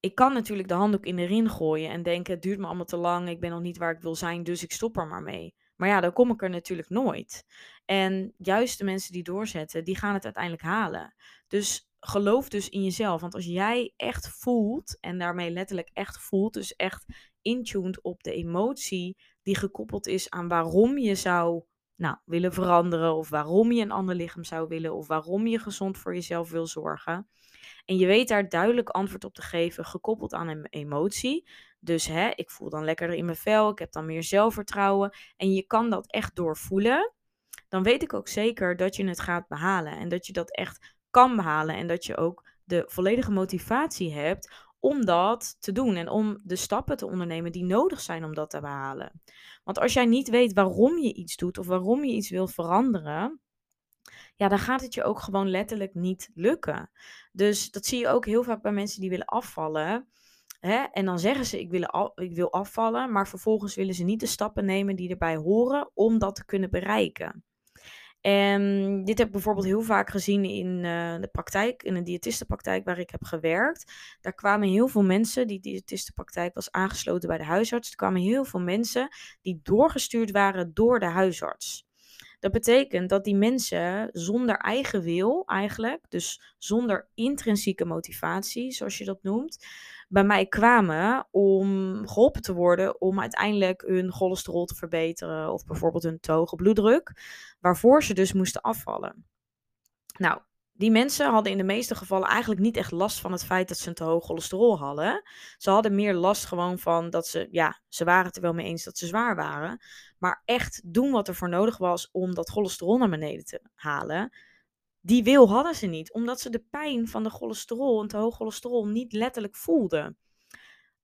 ik 0.00 0.14
kan 0.14 0.32
natuurlijk 0.32 0.68
de 0.68 0.74
handdoek 0.74 1.04
in 1.06 1.16
de 1.16 1.24
ring 1.24 1.50
gooien 1.50 1.90
en 1.90 2.02
denken: 2.02 2.32
het 2.32 2.42
duurt 2.42 2.58
me 2.58 2.66
allemaal 2.66 2.84
te 2.84 2.96
lang. 2.96 3.28
Ik 3.28 3.40
ben 3.40 3.50
nog 3.50 3.60
niet 3.60 3.78
waar 3.78 3.94
ik 3.94 4.00
wil 4.00 4.14
zijn, 4.14 4.42
dus 4.42 4.62
ik 4.62 4.72
stop 4.72 4.96
er 4.96 5.06
maar 5.06 5.22
mee. 5.22 5.54
Maar 5.76 5.88
ja, 5.88 6.00
dan 6.00 6.12
kom 6.12 6.30
ik 6.30 6.42
er 6.42 6.50
natuurlijk 6.50 6.88
nooit. 6.88 7.44
En 7.84 8.34
juist 8.36 8.78
de 8.78 8.84
mensen 8.84 9.12
die 9.12 9.22
doorzetten, 9.22 9.84
die 9.84 9.96
gaan 9.96 10.14
het 10.14 10.24
uiteindelijk 10.24 10.62
halen. 10.62 11.14
Dus 11.46 11.87
geloof 12.00 12.48
dus 12.48 12.68
in 12.68 12.82
jezelf. 12.82 13.20
Want 13.20 13.34
als 13.34 13.44
jij 13.44 13.92
echt 13.96 14.28
voelt, 14.28 14.98
en 15.00 15.18
daarmee 15.18 15.50
letterlijk 15.50 15.90
echt 15.92 16.18
voelt, 16.18 16.52
dus 16.52 16.76
echt 16.76 17.04
intuned 17.42 18.02
op 18.02 18.22
de 18.22 18.32
emotie 18.32 19.16
die 19.42 19.56
gekoppeld 19.56 20.06
is 20.06 20.30
aan 20.30 20.48
waarom 20.48 20.98
je 20.98 21.14
zou 21.14 21.64
nou, 21.96 22.16
willen 22.24 22.52
veranderen, 22.52 23.14
of 23.14 23.28
waarom 23.28 23.72
je 23.72 23.82
een 23.82 23.90
ander 23.90 24.14
lichaam 24.14 24.44
zou 24.44 24.68
willen, 24.68 24.94
of 24.94 25.06
waarom 25.06 25.46
je 25.46 25.58
gezond 25.58 25.98
voor 25.98 26.14
jezelf 26.14 26.50
wil 26.50 26.66
zorgen. 26.66 27.28
En 27.84 27.96
je 27.96 28.06
weet 28.06 28.28
daar 28.28 28.48
duidelijk 28.48 28.88
antwoord 28.88 29.24
op 29.24 29.34
te 29.34 29.42
geven, 29.42 29.84
gekoppeld 29.84 30.34
aan 30.34 30.48
een 30.48 30.66
emotie. 30.70 31.48
Dus 31.80 32.06
hè, 32.06 32.30
ik 32.34 32.50
voel 32.50 32.70
dan 32.70 32.84
lekkerder 32.84 33.16
in 33.16 33.24
mijn 33.24 33.36
vel, 33.36 33.70
ik 33.70 33.78
heb 33.78 33.92
dan 33.92 34.06
meer 34.06 34.22
zelfvertrouwen. 34.22 35.16
En 35.36 35.52
je 35.52 35.66
kan 35.66 35.90
dat 35.90 36.10
echt 36.10 36.36
doorvoelen. 36.36 37.12
Dan 37.68 37.82
weet 37.82 38.02
ik 38.02 38.12
ook 38.12 38.28
zeker 38.28 38.76
dat 38.76 38.96
je 38.96 39.06
het 39.06 39.20
gaat 39.20 39.48
behalen. 39.48 39.92
En 39.92 40.08
dat 40.08 40.26
je 40.26 40.32
dat 40.32 40.50
echt 40.50 40.97
kan 41.18 41.36
behalen. 41.36 41.76
En 41.76 41.86
dat 41.86 42.04
je 42.04 42.16
ook 42.16 42.46
de 42.64 42.84
volledige 42.86 43.30
motivatie 43.30 44.12
hebt 44.12 44.50
om 44.80 45.04
dat 45.04 45.56
te 45.60 45.72
doen. 45.72 45.96
En 45.96 46.08
om 46.08 46.40
de 46.44 46.56
stappen 46.56 46.96
te 46.96 47.06
ondernemen 47.06 47.52
die 47.52 47.64
nodig 47.64 48.00
zijn 48.00 48.24
om 48.24 48.34
dat 48.34 48.50
te 48.50 48.60
behalen. 48.60 49.22
Want 49.64 49.78
als 49.78 49.92
jij 49.92 50.06
niet 50.06 50.28
weet 50.28 50.52
waarom 50.52 50.98
je 50.98 51.14
iets 51.14 51.36
doet 51.36 51.58
of 51.58 51.66
waarom 51.66 52.04
je 52.04 52.12
iets 52.12 52.30
wil 52.30 52.46
veranderen. 52.46 53.40
ja, 54.36 54.48
dan 54.48 54.58
gaat 54.58 54.80
het 54.80 54.94
je 54.94 55.04
ook 55.04 55.20
gewoon 55.20 55.50
letterlijk 55.50 55.94
niet 55.94 56.30
lukken. 56.34 56.90
Dus 57.32 57.70
dat 57.70 57.86
zie 57.86 57.98
je 57.98 58.08
ook 58.08 58.26
heel 58.26 58.42
vaak 58.42 58.62
bij 58.62 58.72
mensen 58.72 59.00
die 59.00 59.10
willen 59.10 59.26
afvallen. 59.26 60.08
Hè? 60.60 60.82
En 60.92 61.04
dan 61.04 61.18
zeggen 61.18 61.44
ze: 61.44 61.60
ik 61.60 61.70
wil, 61.70 62.12
ik 62.14 62.34
wil 62.34 62.52
afvallen, 62.52 63.12
maar 63.12 63.28
vervolgens 63.28 63.74
willen 63.74 63.94
ze 63.94 64.04
niet 64.04 64.20
de 64.20 64.26
stappen 64.26 64.64
nemen 64.64 64.96
die 64.96 65.10
erbij 65.10 65.36
horen 65.36 65.90
om 65.94 66.18
dat 66.18 66.34
te 66.34 66.44
kunnen 66.44 66.70
bereiken. 66.70 67.44
En 68.20 69.04
dit 69.04 69.18
heb 69.18 69.26
ik 69.26 69.32
bijvoorbeeld 69.32 69.66
heel 69.66 69.82
vaak 69.82 70.10
gezien 70.10 70.44
in 70.44 70.66
uh, 70.66 71.20
de 71.20 71.28
praktijk, 71.32 71.82
in 71.82 71.94
een 71.94 72.04
diëtistenpraktijk 72.04 72.84
waar 72.84 72.98
ik 72.98 73.10
heb 73.10 73.24
gewerkt. 73.24 73.92
Daar 74.20 74.34
kwamen 74.34 74.68
heel 74.68 74.88
veel 74.88 75.02
mensen, 75.02 75.46
die 75.46 75.60
diëtistenpraktijk 75.60 76.54
was 76.54 76.70
aangesloten 76.70 77.28
bij 77.28 77.38
de 77.38 77.44
huisarts. 77.44 77.90
Er 77.90 77.96
kwamen 77.96 78.20
heel 78.20 78.44
veel 78.44 78.60
mensen 78.60 79.08
die 79.42 79.60
doorgestuurd 79.62 80.30
waren 80.30 80.74
door 80.74 80.98
de 80.98 81.06
huisarts. 81.06 81.86
Dat 82.40 82.52
betekent 82.52 83.08
dat 83.08 83.24
die 83.24 83.36
mensen 83.36 84.08
zonder 84.12 84.56
eigen 84.56 85.02
wil 85.02 85.42
eigenlijk, 85.46 86.04
dus 86.08 86.54
zonder 86.58 87.08
intrinsieke 87.14 87.84
motivatie, 87.84 88.72
zoals 88.72 88.98
je 88.98 89.04
dat 89.04 89.22
noemt, 89.22 89.66
bij 90.08 90.24
mij 90.24 90.46
kwamen 90.46 91.28
om 91.30 92.02
geholpen 92.08 92.42
te 92.42 92.54
worden 92.54 93.00
om 93.00 93.20
uiteindelijk 93.20 93.82
hun 93.86 94.12
cholesterol 94.12 94.64
te 94.64 94.74
verbeteren 94.74 95.52
of 95.52 95.64
bijvoorbeeld 95.64 96.02
hun 96.02 96.20
te 96.20 96.32
hoge 96.32 96.56
bloeddruk, 96.56 97.12
waarvoor 97.60 98.02
ze 98.02 98.14
dus 98.14 98.32
moesten 98.32 98.60
afvallen. 98.60 99.26
Nou, 100.18 100.40
die 100.72 100.90
mensen 100.90 101.30
hadden 101.30 101.52
in 101.52 101.58
de 101.58 101.64
meeste 101.64 101.94
gevallen 101.94 102.28
eigenlijk 102.28 102.60
niet 102.60 102.76
echt 102.76 102.90
last 102.90 103.20
van 103.20 103.32
het 103.32 103.44
feit 103.44 103.68
dat 103.68 103.78
ze 103.78 103.88
een 103.88 103.94
te 103.94 104.04
hoog 104.04 104.24
cholesterol 104.24 104.78
hadden. 104.78 105.22
Ze 105.56 105.70
hadden 105.70 105.94
meer 105.94 106.14
last 106.14 106.44
gewoon 106.44 106.78
van 106.78 107.10
dat 107.10 107.26
ze, 107.26 107.48
ja, 107.50 107.80
ze 107.88 108.04
waren 108.04 108.26
het 108.26 108.36
er 108.36 108.42
wel 108.42 108.52
mee 108.52 108.66
eens 108.66 108.84
dat 108.84 108.98
ze 108.98 109.06
zwaar 109.06 109.36
waren. 109.36 109.80
Maar 110.18 110.42
echt 110.44 110.80
doen 110.84 111.10
wat 111.10 111.28
er 111.28 111.34
voor 111.34 111.48
nodig 111.48 111.78
was 111.78 112.08
om 112.10 112.34
dat 112.34 112.50
cholesterol 112.50 112.98
naar 112.98 113.08
beneden 113.08 113.44
te 113.44 113.60
halen, 113.74 114.32
die 115.00 115.22
wil 115.22 115.48
hadden 115.48 115.74
ze 115.74 115.86
niet. 115.86 116.12
Omdat 116.12 116.40
ze 116.40 116.50
de 116.50 116.64
pijn 116.70 117.08
van 117.08 117.22
de 117.22 117.30
cholesterol, 117.30 118.00
een 118.00 118.08
te 118.08 118.16
hoog 118.16 118.36
cholesterol, 118.36 118.86
niet 118.86 119.12
letterlijk 119.12 119.56
voelden 119.56 120.16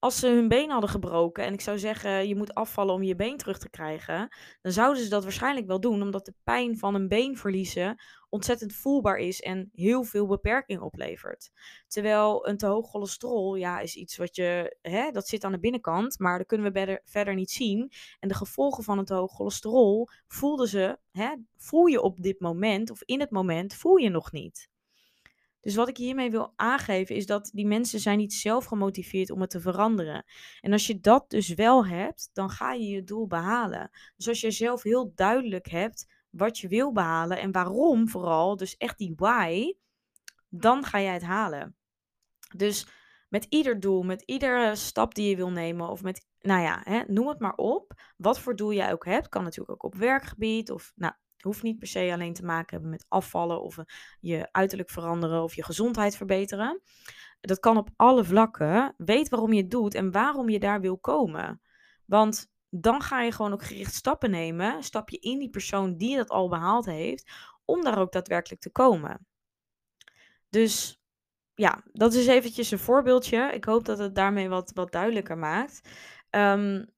als 0.05 0.19
ze 0.19 0.29
hun 0.29 0.49
been 0.49 0.71
hadden 0.71 0.91
gebroken 0.91 1.45
en 1.45 1.53
ik 1.53 1.61
zou 1.61 1.79
zeggen 1.79 2.29
je 2.29 2.37
moet 2.37 2.55
afvallen 2.55 2.95
om 2.95 3.03
je 3.03 3.17
been 3.17 3.37
terug 3.37 3.59
te 3.59 3.71
krijgen, 3.71 4.29
dan 4.63 4.73
zouden 4.73 5.03
ze 5.03 5.09
dat 5.09 5.23
waarschijnlijk 5.23 5.67
wel 5.67 5.81
doen, 5.81 6.03
omdat 6.03 6.25
de 6.25 6.35
pijn 6.43 6.79
van 6.79 6.95
een 6.95 7.09
been 7.09 7.37
verliezen 7.37 8.03
ontzettend 8.29 8.73
voelbaar 8.73 9.17
is 9.17 9.41
en 9.41 9.71
heel 9.75 10.05
veel 10.05 10.27
beperking 10.27 10.81
oplevert. 10.81 11.51
Terwijl 11.89 12.49
een 12.49 12.57
te 12.57 12.67
hoog 12.67 12.91
cholesterol, 12.91 13.55
ja, 13.55 13.81
is 13.81 13.95
iets 13.95 14.17
wat 14.17 14.37
je, 14.37 14.77
hè, 14.83 15.11
dat 15.11 15.29
zit 15.29 15.45
aan 15.45 15.53
de 15.53 15.59
binnenkant, 15.59 16.19
maar 16.19 16.39
dat 16.39 16.47
kunnen 16.47 16.73
we 16.73 17.01
verder 17.05 17.35
niet 17.35 17.51
zien. 17.51 17.93
En 18.21 18.29
de 18.29 18.35
gevolgen 18.35 18.85
van 18.85 18.99
een 18.99 19.05
te 19.05 19.15
hoog 19.15 19.33
cholesterol 19.33 20.09
voelden 20.27 20.69
ze, 20.69 20.99
hè, 21.11 21.35
voel 21.57 21.87
je 21.87 22.03
op 22.03 22.23
dit 22.23 22.41
moment 22.41 22.91
of 22.91 23.03
in 23.03 23.21
het 23.21 23.31
moment, 23.31 23.75
voel 23.75 23.97
je 23.97 24.11
nog 24.11 24.33
niet. 24.33 24.73
Dus 25.65 25.75
wat 25.75 25.89
ik 25.89 25.97
hiermee 25.97 26.31
wil 26.31 26.53
aangeven 26.57 27.15
is 27.15 27.27
dat 27.27 27.51
die 27.53 27.67
mensen 27.67 28.01
zijn 28.01 28.19
niet 28.19 28.33
zelf 28.33 28.65
gemotiveerd 28.65 29.31
om 29.31 29.41
het 29.41 29.51
te 29.51 29.61
veranderen. 29.61 30.25
En 30.61 30.73
als 30.73 30.87
je 30.87 31.01
dat 31.01 31.31
dus 31.31 31.49
wel 31.49 31.87
hebt, 31.87 32.31
dan 32.33 32.51
ga 32.51 32.73
je 32.73 32.87
je 32.87 33.05
doel 33.05 33.27
behalen. 33.27 33.91
Dus 34.17 34.29
als 34.29 34.41
je 34.41 34.51
zelf 34.51 34.83
heel 34.83 35.13
duidelijk 35.15 35.69
hebt 35.69 36.07
wat 36.31 36.59
je 36.59 36.69
wil 36.69 36.93
behalen 36.93 37.39
en 37.39 37.53
waarom 37.53 38.09
vooral, 38.09 38.57
dus 38.57 38.77
echt 38.77 38.99
die 38.99 39.13
why, 39.17 39.75
dan 40.49 40.85
ga 40.85 41.01
jij 41.01 41.13
het 41.13 41.23
halen. 41.23 41.77
Dus 42.57 42.87
met 43.29 43.47
ieder 43.49 43.81
doel, 43.81 44.03
met 44.03 44.23
iedere 44.23 44.77
stap 44.77 45.15
die 45.15 45.29
je 45.29 45.37
wil 45.37 45.51
nemen 45.51 45.89
of 45.89 46.03
met, 46.03 46.27
nou 46.41 46.63
ja, 46.63 46.81
hè, 46.85 47.03
noem 47.07 47.29
het 47.29 47.39
maar 47.39 47.55
op. 47.57 47.93
Wat 48.17 48.39
voor 48.39 48.57
doel 48.57 48.73
jij 48.73 48.93
ook 48.93 49.05
hebt, 49.05 49.29
kan 49.29 49.43
natuurlijk 49.43 49.71
ook 49.71 49.93
op 49.93 49.99
werkgebied 49.99 50.71
of 50.71 50.93
nou, 50.95 51.15
hoeft 51.45 51.63
niet 51.63 51.79
per 51.79 51.89
se 51.89 52.13
alleen 52.13 52.35
te 52.35 52.45
maken 52.45 52.71
hebben 52.71 52.91
met 52.91 53.07
afvallen 53.09 53.63
of 53.63 53.79
eh, 53.79 53.85
je 54.21 54.49
uiterlijk 54.53 54.91
veranderen 54.91 55.43
of 55.43 55.55
je 55.55 55.65
gezondheid 55.65 56.17
verbeteren. 56.17 56.81
Dat 57.41 57.61
kan 57.61 57.77
op 57.77 57.91
alle 57.97 58.25
vlakken. 58.25 58.95
Weet 58.97 59.29
waarom 59.29 59.53
je 59.53 59.61
het 59.63 59.71
doet 59.71 59.95
en 59.95 60.11
waarom 60.11 60.49
je 60.49 60.59
daar 60.59 60.81
wil 60.81 60.99
komen. 60.99 61.61
Want 62.05 62.53
dan 62.69 63.03
ga 63.03 63.23
je 63.23 63.33
gewoon 63.33 63.53
ook 63.53 63.65
gericht 63.65 63.95
stappen 63.95 64.31
nemen. 64.31 64.83
Stap 64.83 65.11
je 65.11 65.19
in 65.19 65.39
die 65.39 65.51
persoon 65.51 65.97
die 65.97 66.17
dat 66.17 66.29
al 66.29 66.49
behaald 66.49 66.87
heeft, 66.87 67.31
om 67.65 67.85
daar 67.85 67.99
ook 67.99 68.13
daadwerkelijk 68.13 68.61
te 68.61 68.71
komen. 68.71 69.27
Dus 70.49 71.03
ja, 71.55 71.83
dat 71.93 72.15
is 72.15 72.27
eventjes 72.27 72.71
een 72.71 72.79
voorbeeldje. 72.79 73.51
Ik 73.53 73.65
hoop 73.65 73.85
dat 73.85 73.99
het 73.99 74.15
daarmee 74.15 74.49
wat, 74.49 74.71
wat 74.75 74.93
duidelijker 74.93 75.39
maakt. 75.39 75.89
Um, 76.31 76.94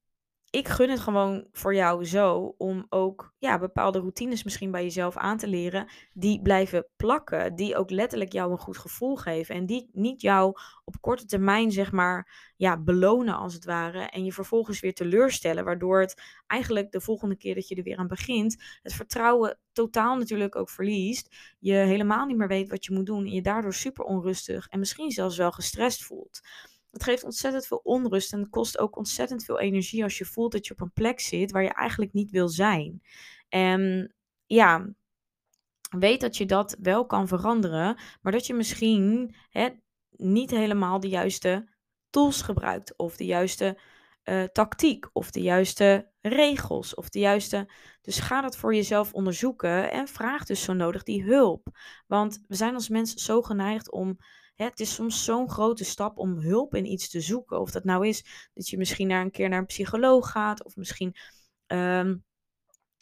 ik 0.57 0.69
gun 0.69 0.91
het 0.91 1.01
gewoon 1.01 1.47
voor 1.53 1.75
jou 1.75 2.05
zo 2.05 2.55
om 2.59 2.87
ook 2.89 3.35
ja, 3.39 3.59
bepaalde 3.59 3.99
routines 3.99 4.45
misschien 4.45 4.71
bij 4.71 4.83
jezelf 4.83 5.17
aan 5.17 5.39
te 5.39 5.49
leren. 5.49 5.89
Die 6.13 6.43
blijven 6.43 6.87
plakken. 6.97 7.55
Die 7.55 7.77
ook 7.77 7.91
letterlijk 7.91 8.33
jou 8.33 8.51
een 8.51 8.59
goed 8.59 8.79
gevoel 8.79 9.17
geven. 9.17 9.55
En 9.55 9.67
die 9.67 9.91
niet 9.93 10.21
jou 10.21 10.57
op 10.85 11.01
korte 11.01 11.25
termijn, 11.25 11.71
zeg 11.71 11.93
maar, 11.93 12.53
ja, 12.57 12.79
belonen 12.79 13.37
als 13.37 13.55
het 13.55 13.65
ware. 13.65 13.99
En 13.99 14.25
je 14.25 14.33
vervolgens 14.33 14.81
weer 14.81 14.95
teleurstellen. 14.95 15.65
Waardoor 15.65 16.01
het 16.01 16.23
eigenlijk 16.47 16.91
de 16.91 17.01
volgende 17.01 17.37
keer 17.37 17.55
dat 17.55 17.69
je 17.69 17.75
er 17.75 17.83
weer 17.83 17.97
aan 17.97 18.09
begint, 18.09 18.63
het 18.83 18.93
vertrouwen 18.93 19.59
totaal 19.73 20.17
natuurlijk 20.17 20.57
ook 20.57 20.71
verliest. 20.71 21.37
Je 21.59 21.73
helemaal 21.73 22.27
niet 22.27 22.37
meer 22.37 22.49
weet 22.49 22.71
wat 22.71 22.85
je 22.85 22.95
moet 22.95 23.07
doen. 23.07 23.25
En 23.25 23.33
je 23.33 23.43
daardoor 23.43 23.75
super 23.75 24.05
onrustig 24.05 24.69
en 24.69 24.79
misschien 24.79 25.11
zelfs 25.11 25.37
wel 25.37 25.53
gestrest 25.53 26.05
voelt. 26.05 26.41
Het 26.97 27.05
geeft 27.05 27.25
ontzettend 27.25 27.67
veel 27.67 27.81
onrust 27.83 28.33
en 28.33 28.39
het 28.41 28.49
kost 28.49 28.79
ook 28.79 28.97
ontzettend 28.97 29.45
veel 29.45 29.59
energie 29.59 30.03
als 30.03 30.19
je 30.19 30.25
voelt 30.25 30.53
dat 30.53 30.67
je 30.67 30.73
op 30.73 30.81
een 30.81 30.93
plek 30.93 31.21
zit 31.21 31.51
waar 31.51 31.63
je 31.63 31.75
eigenlijk 31.75 32.13
niet 32.13 32.31
wil 32.31 32.49
zijn. 32.49 33.03
En 33.49 34.15
ja, 34.47 34.89
weet 35.99 36.21
dat 36.21 36.37
je 36.37 36.47
dat 36.47 36.77
wel 36.81 37.07
kan 37.07 37.29
veranderen, 37.29 37.99
maar 38.21 38.33
dat 38.33 38.47
je 38.47 38.55
misschien 38.55 39.35
hè, 39.51 39.69
niet 40.11 40.51
helemaal 40.51 41.01
de 41.01 41.09
juiste 41.09 41.69
tools 42.11 42.43
gebruikt 42.43 42.97
of 42.97 43.17
de 43.17 43.25
juiste 43.25 43.81
uh, 44.25 44.45
tactiek 44.45 45.07
of 45.13 45.31
de 45.31 45.41
juiste 45.41 46.11
regels 46.21 46.95
of 46.95 47.09
de 47.09 47.19
juiste. 47.19 47.73
Dus 48.01 48.19
ga 48.19 48.41
dat 48.41 48.57
voor 48.57 48.75
jezelf 48.75 49.13
onderzoeken 49.13 49.91
en 49.91 50.09
vraag 50.09 50.45
dus 50.45 50.63
zo 50.63 50.73
nodig 50.73 51.03
die 51.03 51.25
hulp. 51.25 51.67
Want 52.07 52.45
we 52.47 52.55
zijn 52.55 52.75
als 52.75 52.89
mensen 52.89 53.19
zo 53.19 53.43
geneigd 53.43 53.91
om 53.91 54.19
het 54.57 54.81
is 54.81 54.95
soms 54.95 55.25
zo'n 55.25 55.51
grote 55.51 55.85
stap 55.85 56.19
om 56.19 56.39
hulp 56.39 56.75
in 56.75 56.87
iets 56.87 57.11
te 57.11 57.21
zoeken. 57.21 57.61
Of 57.61 57.71
dat 57.71 57.85
nou 57.85 58.07
is 58.07 58.49
dat 58.55 58.69
je 58.69 58.77
misschien 58.79 59.07
naar 59.07 59.21
een 59.21 59.31
keer 59.31 59.49
naar 59.49 59.59
een 59.59 59.67
psycholoog 59.67 60.31
gaat. 60.31 60.65
Of 60.65 60.77
misschien, 60.77 61.17
um, 61.67 62.25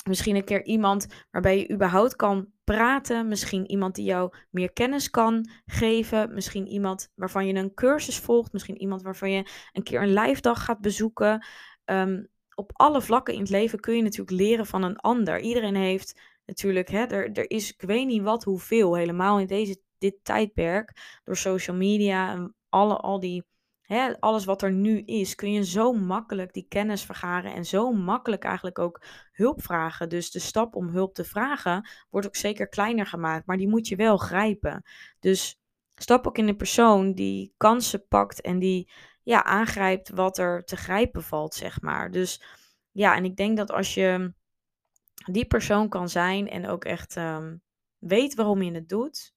misschien 0.08 0.36
een 0.36 0.44
keer 0.44 0.64
iemand 0.64 1.06
waarbij 1.30 1.58
je 1.58 1.72
überhaupt 1.72 2.16
kan 2.16 2.52
praten. 2.64 3.28
Misschien 3.28 3.70
iemand 3.70 3.94
die 3.94 4.04
jou 4.04 4.34
meer 4.50 4.72
kennis 4.72 5.10
kan 5.10 5.50
geven. 5.66 6.34
Misschien 6.34 6.66
iemand 6.66 7.10
waarvan 7.14 7.46
je 7.46 7.54
een 7.54 7.74
cursus 7.74 8.18
volgt. 8.18 8.52
Misschien 8.52 8.80
iemand 8.80 9.02
waarvan 9.02 9.30
je 9.30 9.50
een 9.72 9.82
keer 9.82 10.02
een 10.02 10.14
live 10.14 10.40
dag 10.40 10.64
gaat 10.64 10.80
bezoeken. 10.80 11.46
Um, 11.84 12.28
op 12.54 12.70
alle 12.74 13.02
vlakken 13.02 13.34
in 13.34 13.40
het 13.40 13.50
leven 13.50 13.80
kun 13.80 13.96
je 13.96 14.02
natuurlijk 14.02 14.36
leren 14.36 14.66
van 14.66 14.82
een 14.82 14.96
ander. 14.96 15.40
Iedereen 15.40 15.74
heeft 15.74 16.20
natuurlijk, 16.46 16.88
hè, 16.88 17.04
er, 17.04 17.32
er 17.32 17.50
is 17.50 17.72
ik 17.72 17.82
weet 17.82 18.06
niet 18.06 18.22
wat 18.22 18.44
hoeveel, 18.44 18.94
helemaal 18.94 19.40
in 19.40 19.46
deze 19.46 19.80
dit 20.04 20.24
tijdperk, 20.24 21.20
door 21.24 21.36
social 21.36 21.76
media 21.76 22.32
en 22.32 22.54
alle, 22.68 22.96
al 22.96 23.20
die, 23.20 23.44
hè, 23.80 24.20
alles 24.20 24.44
wat 24.44 24.62
er 24.62 24.72
nu 24.72 25.00
is, 25.00 25.34
kun 25.34 25.52
je 25.52 25.64
zo 25.64 25.92
makkelijk 25.92 26.52
die 26.52 26.66
kennis 26.68 27.04
vergaren 27.04 27.54
en 27.54 27.64
zo 27.64 27.92
makkelijk 27.92 28.44
eigenlijk 28.44 28.78
ook 28.78 29.02
hulp 29.32 29.62
vragen. 29.62 30.08
Dus 30.08 30.30
de 30.30 30.38
stap 30.38 30.74
om 30.74 30.88
hulp 30.88 31.14
te 31.14 31.24
vragen 31.24 31.88
wordt 32.10 32.26
ook 32.26 32.36
zeker 32.36 32.68
kleiner 32.68 33.06
gemaakt, 33.06 33.46
maar 33.46 33.56
die 33.56 33.68
moet 33.68 33.88
je 33.88 33.96
wel 33.96 34.16
grijpen. 34.16 34.82
Dus 35.20 35.60
stap 35.94 36.26
ook 36.26 36.38
in 36.38 36.46
de 36.46 36.56
persoon 36.56 37.12
die 37.12 37.54
kansen 37.56 38.06
pakt 38.08 38.40
en 38.40 38.58
die 38.58 38.90
ja, 39.22 39.44
aangrijpt 39.44 40.10
wat 40.10 40.38
er 40.38 40.64
te 40.64 40.76
grijpen 40.76 41.22
valt, 41.22 41.54
zeg 41.54 41.80
maar. 41.80 42.10
Dus 42.10 42.42
ja, 42.90 43.16
en 43.16 43.24
ik 43.24 43.36
denk 43.36 43.56
dat 43.56 43.70
als 43.70 43.94
je 43.94 44.34
die 45.32 45.46
persoon 45.46 45.88
kan 45.88 46.08
zijn 46.08 46.48
en 46.48 46.68
ook 46.68 46.84
echt 46.84 47.16
um, 47.16 47.62
weet 47.98 48.34
waarom 48.34 48.62
je 48.62 48.72
het 48.72 48.88
doet, 48.88 49.34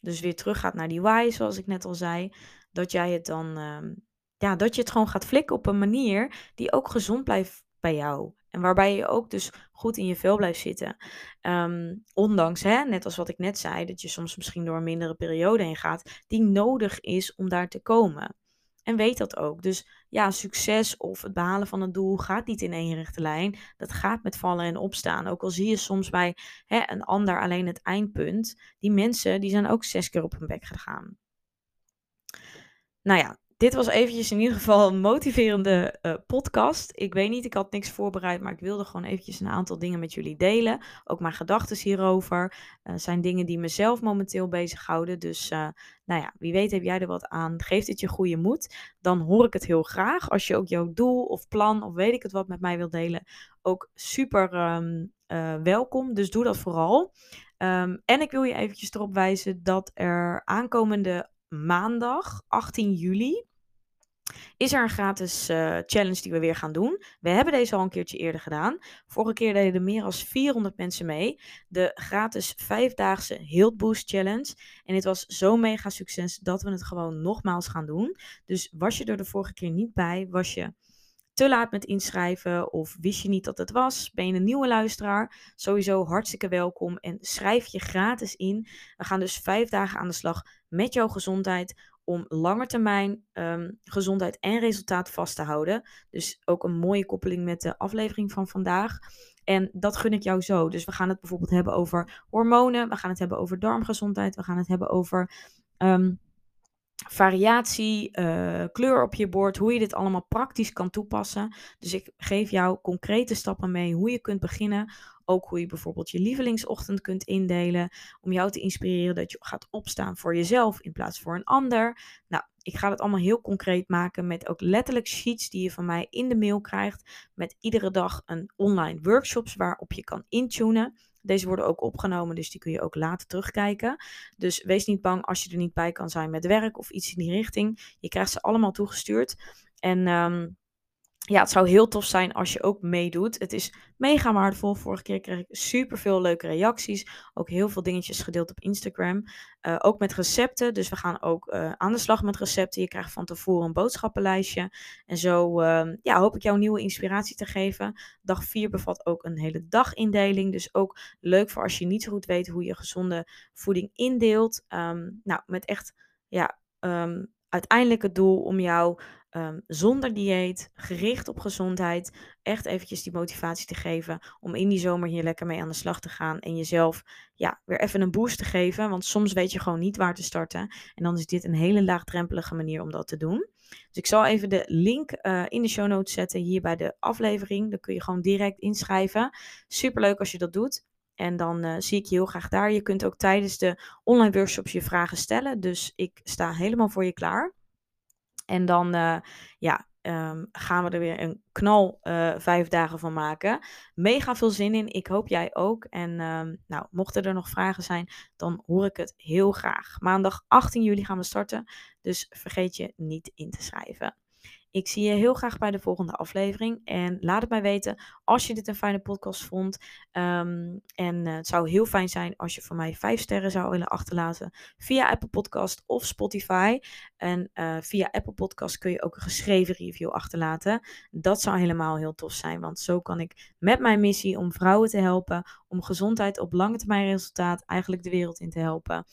dus 0.00 0.20
weer 0.20 0.34
terug 0.34 0.60
gaat 0.60 0.74
naar 0.74 0.88
die 0.88 1.00
why, 1.00 1.30
zoals 1.30 1.58
ik 1.58 1.66
net 1.66 1.84
al 1.84 1.94
zei, 1.94 2.32
dat 2.72 2.92
jij 2.92 3.10
het 3.10 3.26
dan, 3.26 3.56
ehm, 3.56 3.92
ja, 4.36 4.56
dat 4.56 4.74
je 4.74 4.80
het 4.80 4.90
gewoon 4.90 5.08
gaat 5.08 5.24
flikken 5.24 5.56
op 5.56 5.66
een 5.66 5.78
manier 5.78 6.50
die 6.54 6.72
ook 6.72 6.90
gezond 6.90 7.24
blijft 7.24 7.64
bij 7.80 7.94
jou. 7.94 8.32
En 8.50 8.60
waarbij 8.60 8.96
je 8.96 9.06
ook 9.06 9.30
dus 9.30 9.52
goed 9.72 9.96
in 9.96 10.06
je 10.06 10.16
vel 10.16 10.36
blijft 10.36 10.60
zitten. 10.60 10.96
Ehm, 11.40 11.94
ondanks, 12.14 12.62
hè, 12.62 12.84
net 12.84 13.04
als 13.04 13.16
wat 13.16 13.28
ik 13.28 13.38
net 13.38 13.58
zei, 13.58 13.84
dat 13.84 14.00
je 14.00 14.08
soms 14.08 14.36
misschien 14.36 14.64
door 14.64 14.76
een 14.76 14.82
mindere 14.82 15.14
periode 15.14 15.62
heen 15.62 15.76
gaat, 15.76 16.22
die 16.26 16.42
nodig 16.42 17.00
is 17.00 17.34
om 17.34 17.48
daar 17.48 17.68
te 17.68 17.80
komen. 17.80 18.34
En 18.82 18.96
weet 18.96 19.18
dat 19.18 19.36
ook. 19.36 19.62
Dus 19.62 19.88
ja, 20.08 20.30
succes 20.30 20.96
of 20.96 21.22
het 21.22 21.34
behalen 21.34 21.66
van 21.66 21.80
een 21.80 21.92
doel 21.92 22.16
gaat 22.16 22.46
niet 22.46 22.60
in 22.60 22.72
één 22.72 22.94
rechte 22.94 23.20
lijn. 23.20 23.58
Dat 23.76 23.92
gaat 23.92 24.22
met 24.22 24.36
vallen 24.36 24.64
en 24.64 24.76
opstaan. 24.76 25.26
Ook 25.26 25.42
al 25.42 25.50
zie 25.50 25.68
je 25.68 25.76
soms 25.76 26.10
bij 26.10 26.36
hè, 26.66 26.82
een 26.86 27.02
ander 27.02 27.40
alleen 27.40 27.66
het 27.66 27.82
eindpunt. 27.82 28.60
Die 28.78 28.90
mensen 28.90 29.40
die 29.40 29.50
zijn 29.50 29.66
ook 29.66 29.84
zes 29.84 30.10
keer 30.10 30.22
op 30.22 30.32
hun 30.38 30.46
bek 30.46 30.64
gegaan. 30.64 31.18
Nou 33.02 33.18
ja, 33.18 33.38
dit 33.60 33.74
was 33.74 33.86
eventjes 33.86 34.30
in 34.30 34.40
ieder 34.40 34.56
geval 34.56 34.88
een 34.88 35.00
motiverende 35.00 35.98
uh, 36.02 36.14
podcast. 36.26 36.92
Ik 36.94 37.14
weet 37.14 37.30
niet, 37.30 37.44
ik 37.44 37.54
had 37.54 37.72
niks 37.72 37.90
voorbereid, 37.90 38.40
maar 38.40 38.52
ik 38.52 38.60
wilde 38.60 38.84
gewoon 38.84 39.06
eventjes 39.06 39.40
een 39.40 39.48
aantal 39.48 39.78
dingen 39.78 39.98
met 39.98 40.14
jullie 40.14 40.36
delen. 40.36 40.80
Ook 41.04 41.20
mijn 41.20 41.32
gedachten 41.32 41.76
hierover 41.76 42.54
uh, 42.84 42.94
zijn 42.96 43.20
dingen 43.20 43.46
die 43.46 43.58
mezelf 43.58 44.00
momenteel 44.00 44.48
bezighouden. 44.48 45.18
Dus 45.18 45.50
uh, 45.50 45.68
nou 46.04 46.20
ja, 46.20 46.34
wie 46.38 46.52
weet 46.52 46.70
heb 46.70 46.82
jij 46.82 46.98
er 47.00 47.06
wat 47.06 47.28
aan. 47.28 47.62
Geeft 47.62 47.86
het 47.86 48.00
je 48.00 48.08
goede 48.08 48.36
moed, 48.36 48.74
dan 49.00 49.18
hoor 49.18 49.44
ik 49.44 49.52
het 49.52 49.66
heel 49.66 49.82
graag. 49.82 50.30
Als 50.30 50.46
je 50.46 50.56
ook 50.56 50.68
jouw 50.68 50.92
doel 50.92 51.24
of 51.24 51.48
plan 51.48 51.82
of 51.82 51.94
weet 51.94 52.14
ik 52.14 52.22
het 52.22 52.32
wat 52.32 52.48
met 52.48 52.60
mij 52.60 52.76
wilt 52.76 52.92
delen, 52.92 53.24
ook 53.62 53.90
super 53.94 54.54
um, 54.54 55.12
welkom. 55.62 56.14
Dus 56.14 56.30
doe 56.30 56.44
dat 56.44 56.58
vooral. 56.58 57.12
Um, 57.58 58.02
en 58.04 58.20
ik 58.20 58.30
wil 58.30 58.42
je 58.42 58.54
eventjes 58.54 58.90
erop 58.90 59.14
wijzen 59.14 59.62
dat 59.62 59.90
er 59.94 60.42
aankomende 60.44 61.30
maandag 61.48 62.42
18 62.48 62.92
juli 62.92 63.48
is 64.56 64.72
er 64.72 64.82
een 64.82 64.88
gratis 64.88 65.50
uh, 65.50 65.78
challenge 65.86 66.20
die 66.20 66.32
we 66.32 66.38
weer 66.38 66.54
gaan 66.54 66.72
doen. 66.72 67.02
We 67.20 67.30
hebben 67.30 67.52
deze 67.52 67.74
al 67.76 67.82
een 67.82 67.88
keertje 67.88 68.18
eerder 68.18 68.40
gedaan. 68.40 68.78
Vorige 69.06 69.32
keer 69.32 69.52
deden 69.52 69.74
er 69.74 69.82
meer 69.82 70.02
dan 70.02 70.12
400 70.12 70.76
mensen 70.76 71.06
mee. 71.06 71.40
De 71.68 71.90
gratis 71.94 72.54
vijfdaagse 72.56 73.38
Health 73.44 73.76
Boost 73.76 74.10
Challenge. 74.10 74.54
En 74.84 74.94
dit 74.94 75.04
was 75.04 75.26
zo'n 75.26 75.60
mega 75.60 75.90
succes 75.90 76.38
dat 76.38 76.62
we 76.62 76.70
het 76.70 76.84
gewoon 76.84 77.22
nogmaals 77.22 77.68
gaan 77.68 77.86
doen. 77.86 78.16
Dus 78.46 78.72
was 78.76 78.98
je 78.98 79.04
er 79.04 79.16
de 79.16 79.24
vorige 79.24 79.52
keer 79.52 79.70
niet 79.70 79.94
bij, 79.94 80.26
was 80.30 80.54
je 80.54 80.72
te 81.40 81.48
laat 81.48 81.70
met 81.70 81.84
inschrijven 81.84 82.72
of 82.72 82.96
wist 83.00 83.22
je 83.22 83.28
niet 83.28 83.44
dat 83.44 83.58
het 83.58 83.70
was? 83.70 84.10
Ben 84.10 84.26
je 84.26 84.34
een 84.34 84.44
nieuwe 84.44 84.68
luisteraar? 84.68 85.52
Sowieso 85.56 86.04
hartstikke 86.04 86.48
welkom 86.48 86.96
en 86.96 87.18
schrijf 87.20 87.66
je 87.66 87.78
gratis 87.78 88.36
in. 88.36 88.66
We 88.96 89.04
gaan 89.04 89.20
dus 89.20 89.36
vijf 89.36 89.68
dagen 89.68 90.00
aan 90.00 90.08
de 90.08 90.14
slag 90.14 90.42
met 90.68 90.94
jouw 90.94 91.08
gezondheid 91.08 91.89
om 92.10 92.24
langetermijn 92.28 93.24
um, 93.32 93.78
gezondheid 93.82 94.38
en 94.40 94.58
resultaat 94.58 95.10
vast 95.10 95.36
te 95.36 95.42
houden. 95.42 95.88
Dus 96.10 96.42
ook 96.44 96.64
een 96.64 96.78
mooie 96.78 97.06
koppeling 97.06 97.44
met 97.44 97.60
de 97.60 97.78
aflevering 97.78 98.32
van 98.32 98.48
vandaag. 98.48 98.98
En 99.44 99.70
dat 99.72 99.96
gun 99.96 100.12
ik 100.12 100.22
jou 100.22 100.40
zo. 100.40 100.68
Dus 100.68 100.84
we 100.84 100.92
gaan 100.92 101.08
het 101.08 101.20
bijvoorbeeld 101.20 101.50
hebben 101.50 101.72
over 101.72 102.24
hormonen. 102.28 102.88
We 102.88 102.96
gaan 102.96 103.10
het 103.10 103.18
hebben 103.18 103.38
over 103.38 103.58
darmgezondheid. 103.58 104.36
We 104.36 104.42
gaan 104.42 104.56
het 104.56 104.68
hebben 104.68 104.90
over 104.90 105.30
um, 105.78 106.20
variatie, 107.08 108.18
uh, 108.18 108.64
kleur 108.72 109.02
op 109.02 109.14
je 109.14 109.28
bord, 109.28 109.56
hoe 109.56 109.72
je 109.72 109.78
dit 109.78 109.94
allemaal 109.94 110.26
praktisch 110.28 110.72
kan 110.72 110.90
toepassen. 110.90 111.54
Dus 111.78 111.94
ik 111.94 112.12
geef 112.16 112.50
jou 112.50 112.78
concrete 112.82 113.34
stappen 113.34 113.70
mee 113.70 113.94
hoe 113.94 114.10
je 114.10 114.20
kunt 114.20 114.40
beginnen. 114.40 114.92
Ook 115.24 115.44
hoe 115.44 115.60
je 115.60 115.66
bijvoorbeeld 115.66 116.10
je 116.10 116.18
lievelingsochtend 116.18 117.00
kunt 117.00 117.24
indelen. 117.24 117.88
Om 118.20 118.32
jou 118.32 118.50
te 118.50 118.60
inspireren 118.60 119.14
dat 119.14 119.30
je 119.30 119.36
gaat 119.40 119.66
opstaan 119.70 120.16
voor 120.16 120.36
jezelf 120.36 120.80
in 120.80 120.92
plaats 120.92 121.20
voor 121.20 121.34
een 121.34 121.44
ander. 121.44 122.00
Nou, 122.28 122.42
ik 122.62 122.76
ga 122.76 122.90
het 122.90 123.00
allemaal 123.00 123.20
heel 123.20 123.40
concreet 123.40 123.88
maken 123.88 124.26
met 124.26 124.48
ook 124.48 124.60
letterlijk 124.60 125.06
sheets 125.06 125.50
die 125.50 125.62
je 125.62 125.70
van 125.70 125.84
mij 125.84 126.06
in 126.10 126.28
de 126.28 126.36
mail 126.36 126.60
krijgt. 126.60 127.28
Met 127.34 127.56
iedere 127.60 127.90
dag 127.90 128.22
een 128.26 128.50
online 128.56 128.98
workshops 129.02 129.54
waarop 129.54 129.92
je 129.92 130.04
kan 130.04 130.24
intunen. 130.28 130.98
Deze 131.20 131.46
worden 131.46 131.66
ook 131.66 131.82
opgenomen, 131.82 132.34
dus 132.34 132.50
die 132.50 132.60
kun 132.60 132.72
je 132.72 132.80
ook 132.80 132.94
later 132.94 133.26
terugkijken. 133.26 134.04
Dus 134.36 134.62
wees 134.62 134.86
niet 134.86 135.00
bang 135.00 135.26
als 135.26 135.44
je 135.44 135.50
er 135.50 135.56
niet 135.56 135.74
bij 135.74 135.92
kan 135.92 136.10
zijn 136.10 136.30
met 136.30 136.46
werk 136.46 136.78
of 136.78 136.90
iets 136.90 137.10
in 137.10 137.18
die 137.18 137.32
richting. 137.32 137.94
Je 138.00 138.08
krijgt 138.08 138.30
ze 138.30 138.40
allemaal 138.40 138.72
toegestuurd. 138.72 139.36
En 139.78 140.08
um, 140.08 140.56
ja, 141.30 141.40
het 141.40 141.50
zou 141.50 141.68
heel 141.68 141.88
tof 141.88 142.04
zijn 142.04 142.32
als 142.32 142.52
je 142.52 142.62
ook 142.62 142.82
meedoet. 142.82 143.38
Het 143.38 143.52
is 143.52 143.74
mega 143.96 144.32
waardevol. 144.32 144.74
Vorige 144.74 145.02
keer 145.02 145.20
kreeg 145.20 145.38
ik 145.38 145.46
super 145.48 145.98
veel 145.98 146.20
leuke 146.20 146.46
reacties. 146.46 147.30
Ook 147.34 147.48
heel 147.48 147.68
veel 147.68 147.82
dingetjes 147.82 148.22
gedeeld 148.22 148.50
op 148.50 148.60
Instagram. 148.60 149.24
Uh, 149.62 149.76
ook 149.78 149.98
met 149.98 150.14
recepten. 150.14 150.74
Dus 150.74 150.88
we 150.88 150.96
gaan 150.96 151.22
ook 151.22 151.52
uh, 151.52 151.72
aan 151.72 151.92
de 151.92 151.98
slag 151.98 152.22
met 152.22 152.36
recepten. 152.36 152.82
Je 152.82 152.88
krijgt 152.88 153.12
van 153.12 153.24
tevoren 153.24 153.66
een 153.66 153.72
boodschappenlijstje. 153.72 154.72
En 155.06 155.16
zo 155.16 155.60
uh, 155.60 155.88
ja, 156.02 156.18
hoop 156.18 156.34
ik 156.34 156.42
jou 156.42 156.58
nieuwe 156.58 156.80
inspiratie 156.80 157.36
te 157.36 157.46
geven. 157.46 158.00
Dag 158.22 158.44
4 158.44 158.70
bevat 158.70 159.06
ook 159.06 159.24
een 159.24 159.38
hele 159.38 159.68
dagindeling. 159.68 160.52
Dus 160.52 160.74
ook 160.74 160.98
leuk 161.20 161.50
voor 161.50 161.62
als 161.62 161.78
je 161.78 161.86
niet 161.86 162.02
zo 162.02 162.10
goed 162.10 162.26
weet 162.26 162.48
hoe 162.48 162.64
je 162.64 162.74
gezonde 162.76 163.28
voeding 163.54 163.90
indeelt. 163.94 164.64
Um, 164.68 165.20
nou, 165.24 165.40
met 165.46 165.64
echt 165.64 165.94
ja, 166.28 166.58
um, 166.80 167.32
uiteindelijk 167.48 168.02
het 168.02 168.14
doel 168.14 168.42
om 168.42 168.60
jou 168.60 169.00
um, 169.30 169.62
zonder 169.66 170.14
dieet, 170.14 170.70
gericht 170.74 171.28
op 171.28 171.38
gezondheid, 171.38 172.16
echt 172.42 172.66
eventjes 172.66 173.02
die 173.02 173.12
motivatie 173.12 173.66
te 173.66 173.74
geven 173.74 174.18
om 174.40 174.54
in 174.54 174.68
die 174.68 174.78
zomer 174.78 175.08
hier 175.08 175.22
lekker 175.22 175.46
mee 175.46 175.60
aan 175.60 175.68
de 175.68 175.74
slag 175.74 176.00
te 176.00 176.08
gaan 176.08 176.38
en 176.38 176.56
jezelf 176.56 177.02
ja, 177.34 177.60
weer 177.64 177.80
even 177.80 178.00
een 178.00 178.10
boost 178.10 178.38
te 178.38 178.44
geven. 178.44 178.90
Want 178.90 179.04
soms 179.04 179.32
weet 179.32 179.52
je 179.52 179.60
gewoon 179.60 179.78
niet 179.78 179.96
waar 179.96 180.14
te 180.14 180.22
starten. 180.22 180.60
En 180.94 181.04
dan 181.04 181.18
is 181.18 181.26
dit 181.26 181.44
een 181.44 181.54
hele 181.54 181.84
laagdrempelige 181.84 182.54
manier 182.54 182.82
om 182.82 182.90
dat 182.90 183.08
te 183.08 183.16
doen. 183.16 183.46
Dus 183.68 183.96
ik 183.96 184.06
zal 184.06 184.24
even 184.26 184.48
de 184.48 184.62
link 184.66 185.12
uh, 185.22 185.44
in 185.48 185.62
de 185.62 185.68
show 185.68 185.86
notes 185.86 186.12
zetten 186.12 186.40
hier 186.40 186.60
bij 186.60 186.76
de 186.76 186.96
aflevering. 186.98 187.70
Dan 187.70 187.80
kun 187.80 187.94
je 187.94 188.02
gewoon 188.02 188.20
direct 188.20 188.58
inschrijven. 188.58 189.30
Superleuk 189.68 190.18
als 190.18 190.32
je 190.32 190.38
dat 190.38 190.52
doet. 190.52 190.84
En 191.14 191.36
dan 191.36 191.64
uh, 191.64 191.74
zie 191.78 191.98
ik 191.98 192.06
je 192.06 192.14
heel 192.14 192.26
graag 192.26 192.48
daar. 192.48 192.72
Je 192.72 192.82
kunt 192.82 193.04
ook 193.04 193.16
tijdens 193.16 193.58
de 193.58 193.80
online 194.04 194.32
workshops 194.32 194.72
je 194.72 194.82
vragen 194.82 195.16
stellen. 195.16 195.60
Dus 195.60 195.92
ik 195.96 196.20
sta 196.22 196.52
helemaal 196.52 196.88
voor 196.88 197.04
je 197.04 197.12
klaar. 197.12 197.54
En 198.50 198.64
dan 198.64 198.94
uh, 198.94 199.16
ja, 199.58 199.86
um, 200.02 200.48
gaan 200.52 200.84
we 200.84 200.90
er 200.90 200.98
weer 200.98 201.20
een 201.20 201.42
knal 201.52 201.98
uh, 202.02 202.34
vijf 202.36 202.68
dagen 202.68 202.98
van 202.98 203.12
maken. 203.12 203.58
Mega 203.94 204.34
veel 204.34 204.50
zin 204.50 204.74
in. 204.74 204.86
Ik 204.86 205.06
hoop 205.06 205.28
jij 205.28 205.54
ook. 205.54 205.84
En 205.84 206.20
um, 206.20 206.62
nou, 206.66 206.86
mochten 206.90 207.22
er 207.22 207.34
nog 207.34 207.48
vragen 207.48 207.82
zijn, 207.82 208.08
dan 208.36 208.62
hoor 208.66 208.84
ik 208.84 208.96
het 208.96 209.14
heel 209.16 209.52
graag. 209.52 209.96
Maandag 209.98 210.44
18 210.48 210.82
juli 210.82 211.04
gaan 211.04 211.18
we 211.18 211.24
starten. 211.24 211.72
Dus 212.00 212.26
vergeet 212.30 212.76
je 212.76 212.92
niet 212.96 213.32
in 213.34 213.50
te 213.50 213.62
schrijven. 213.62 214.16
Ik 214.70 214.88
zie 214.88 215.04
je 215.04 215.14
heel 215.14 215.34
graag 215.34 215.58
bij 215.58 215.70
de 215.70 215.78
volgende 215.78 216.12
aflevering. 216.12 216.80
En 216.84 217.16
laat 217.20 217.40
het 217.40 217.50
mij 217.50 217.62
weten 217.62 218.02
als 218.24 218.46
je 218.46 218.54
dit 218.54 218.68
een 218.68 218.74
fijne 218.74 218.98
podcast 218.98 219.44
vond. 219.44 219.78
Um, 220.12 220.80
en 220.94 221.26
uh, 221.26 221.34
het 221.34 221.46
zou 221.46 221.70
heel 221.70 221.86
fijn 221.86 222.08
zijn 222.08 222.36
als 222.36 222.54
je 222.54 222.62
van 222.62 222.76
mij 222.76 222.94
vijf 222.94 223.20
sterren 223.20 223.50
zou 223.50 223.70
willen 223.70 223.86
achterlaten 223.86 224.50
via 224.76 225.10
Apple 225.10 225.28
Podcast 225.28 225.82
of 225.86 226.04
Spotify. 226.04 226.78
En 227.16 227.50
uh, 227.54 227.76
via 227.80 228.08
Apple 228.10 228.32
Podcast 228.32 228.78
kun 228.78 228.90
je 228.90 229.02
ook 229.02 229.16
een 229.16 229.22
geschreven 229.22 229.74
review 229.74 230.08
achterlaten. 230.08 230.80
Dat 231.10 231.40
zou 231.40 231.58
helemaal 231.58 231.96
heel 231.96 232.14
tof 232.14 232.32
zijn, 232.32 232.60
want 232.60 232.78
zo 232.78 233.00
kan 233.00 233.20
ik 233.20 233.54
met 233.58 233.80
mijn 233.80 234.00
missie 234.00 234.38
om 234.38 234.52
vrouwen 234.52 234.88
te 234.88 234.98
helpen, 234.98 235.44
om 235.68 235.82
gezondheid 235.82 236.38
op 236.38 236.52
lange 236.52 236.76
termijn 236.76 237.06
resultaat 237.06 237.62
eigenlijk 237.66 238.02
de 238.02 238.10
wereld 238.10 238.40
in 238.40 238.50
te 238.50 238.58
helpen. 238.58 239.06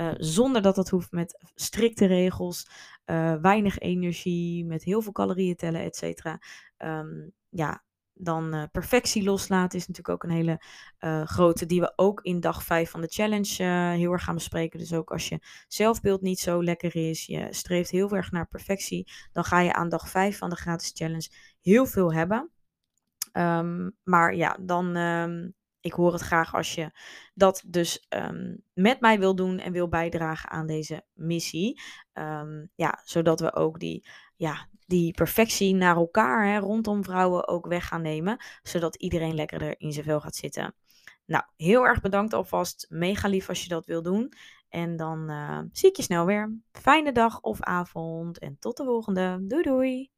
Uh, 0.00 0.10
zonder 0.16 0.62
dat 0.62 0.74
dat 0.74 0.88
hoeft 0.88 1.10
met 1.10 1.38
strikte 1.54 2.06
regels, 2.06 2.68
uh, 3.06 3.34
weinig 3.34 3.78
energie, 3.78 4.64
met 4.64 4.82
heel 4.82 5.02
veel 5.02 5.12
calorieën 5.12 5.56
tellen, 5.56 5.80
et 5.80 5.96
cetera. 5.96 6.40
Um, 6.78 7.32
ja, 7.50 7.84
dan 8.12 8.54
uh, 8.54 8.62
perfectie 8.72 9.22
loslaten 9.22 9.78
is 9.78 9.86
natuurlijk 9.86 10.14
ook 10.14 10.30
een 10.30 10.36
hele 10.36 10.60
grote, 11.24 11.66
die 11.66 11.80
we 11.80 11.92
ook 11.96 12.20
in 12.20 12.40
dag 12.40 12.62
5 12.62 12.90
van 12.90 13.00
de 13.00 13.08
challenge 13.08 13.62
heel 13.96 14.12
erg 14.12 14.24
gaan 14.24 14.34
bespreken. 14.34 14.78
Dus 14.78 14.92
ook 14.92 15.10
als 15.10 15.28
je 15.28 15.40
zelfbeeld 15.68 16.20
niet 16.20 16.38
zo 16.38 16.62
lekker 16.62 16.96
is, 16.96 17.26
je 17.26 17.46
streeft 17.50 17.90
heel 17.90 18.10
erg 18.10 18.30
naar 18.30 18.48
perfectie, 18.48 19.12
dan 19.32 19.44
ga 19.44 19.60
je 19.60 19.72
aan 19.72 19.88
dag 19.88 20.08
5 20.08 20.38
van 20.38 20.50
de 20.50 20.56
gratis 20.56 20.90
challenge 20.94 21.28
heel 21.60 21.86
veel 21.86 22.12
hebben. 22.12 22.50
Um, 23.32 23.96
maar 24.02 24.34
ja, 24.34 24.56
dan 24.60 24.96
um, 24.96 25.54
ik 25.86 25.92
hoor 25.92 26.12
het 26.12 26.22
graag 26.22 26.54
als 26.54 26.74
je 26.74 26.90
dat 27.34 27.62
dus 27.66 28.06
um, 28.08 28.62
met 28.72 29.00
mij 29.00 29.18
wil 29.18 29.34
doen 29.34 29.58
en 29.58 29.72
wil 29.72 29.88
bijdragen 29.88 30.50
aan 30.50 30.66
deze 30.66 31.04
missie. 31.12 31.80
Um, 32.12 32.70
ja, 32.74 33.00
zodat 33.04 33.40
we 33.40 33.54
ook 33.54 33.80
die, 33.80 34.08
ja, 34.36 34.68
die 34.86 35.12
perfectie 35.14 35.74
naar 35.74 35.96
elkaar 35.96 36.46
hè, 36.46 36.58
rondom 36.58 37.04
vrouwen 37.04 37.48
ook 37.48 37.66
weg 37.66 37.86
gaan 37.86 38.02
nemen. 38.02 38.36
Zodat 38.62 38.96
iedereen 38.96 39.34
lekkerder 39.34 39.74
in 39.80 39.92
zijn 39.92 40.04
vel 40.04 40.20
gaat 40.20 40.36
zitten. 40.36 40.74
Nou, 41.26 41.44
heel 41.56 41.86
erg 41.86 42.00
bedankt 42.00 42.32
alvast. 42.32 42.86
Mega 42.88 43.28
lief 43.28 43.48
als 43.48 43.62
je 43.62 43.68
dat 43.68 43.86
wil 43.86 44.02
doen. 44.02 44.32
En 44.68 44.96
dan 44.96 45.30
uh, 45.30 45.60
zie 45.72 45.88
ik 45.88 45.96
je 45.96 46.02
snel 46.02 46.26
weer. 46.26 46.58
Fijne 46.72 47.12
dag 47.12 47.40
of 47.40 47.60
avond 47.60 48.38
en 48.38 48.56
tot 48.58 48.76
de 48.76 48.84
volgende. 48.84 49.44
Doei 49.46 49.62
doei! 49.62 50.15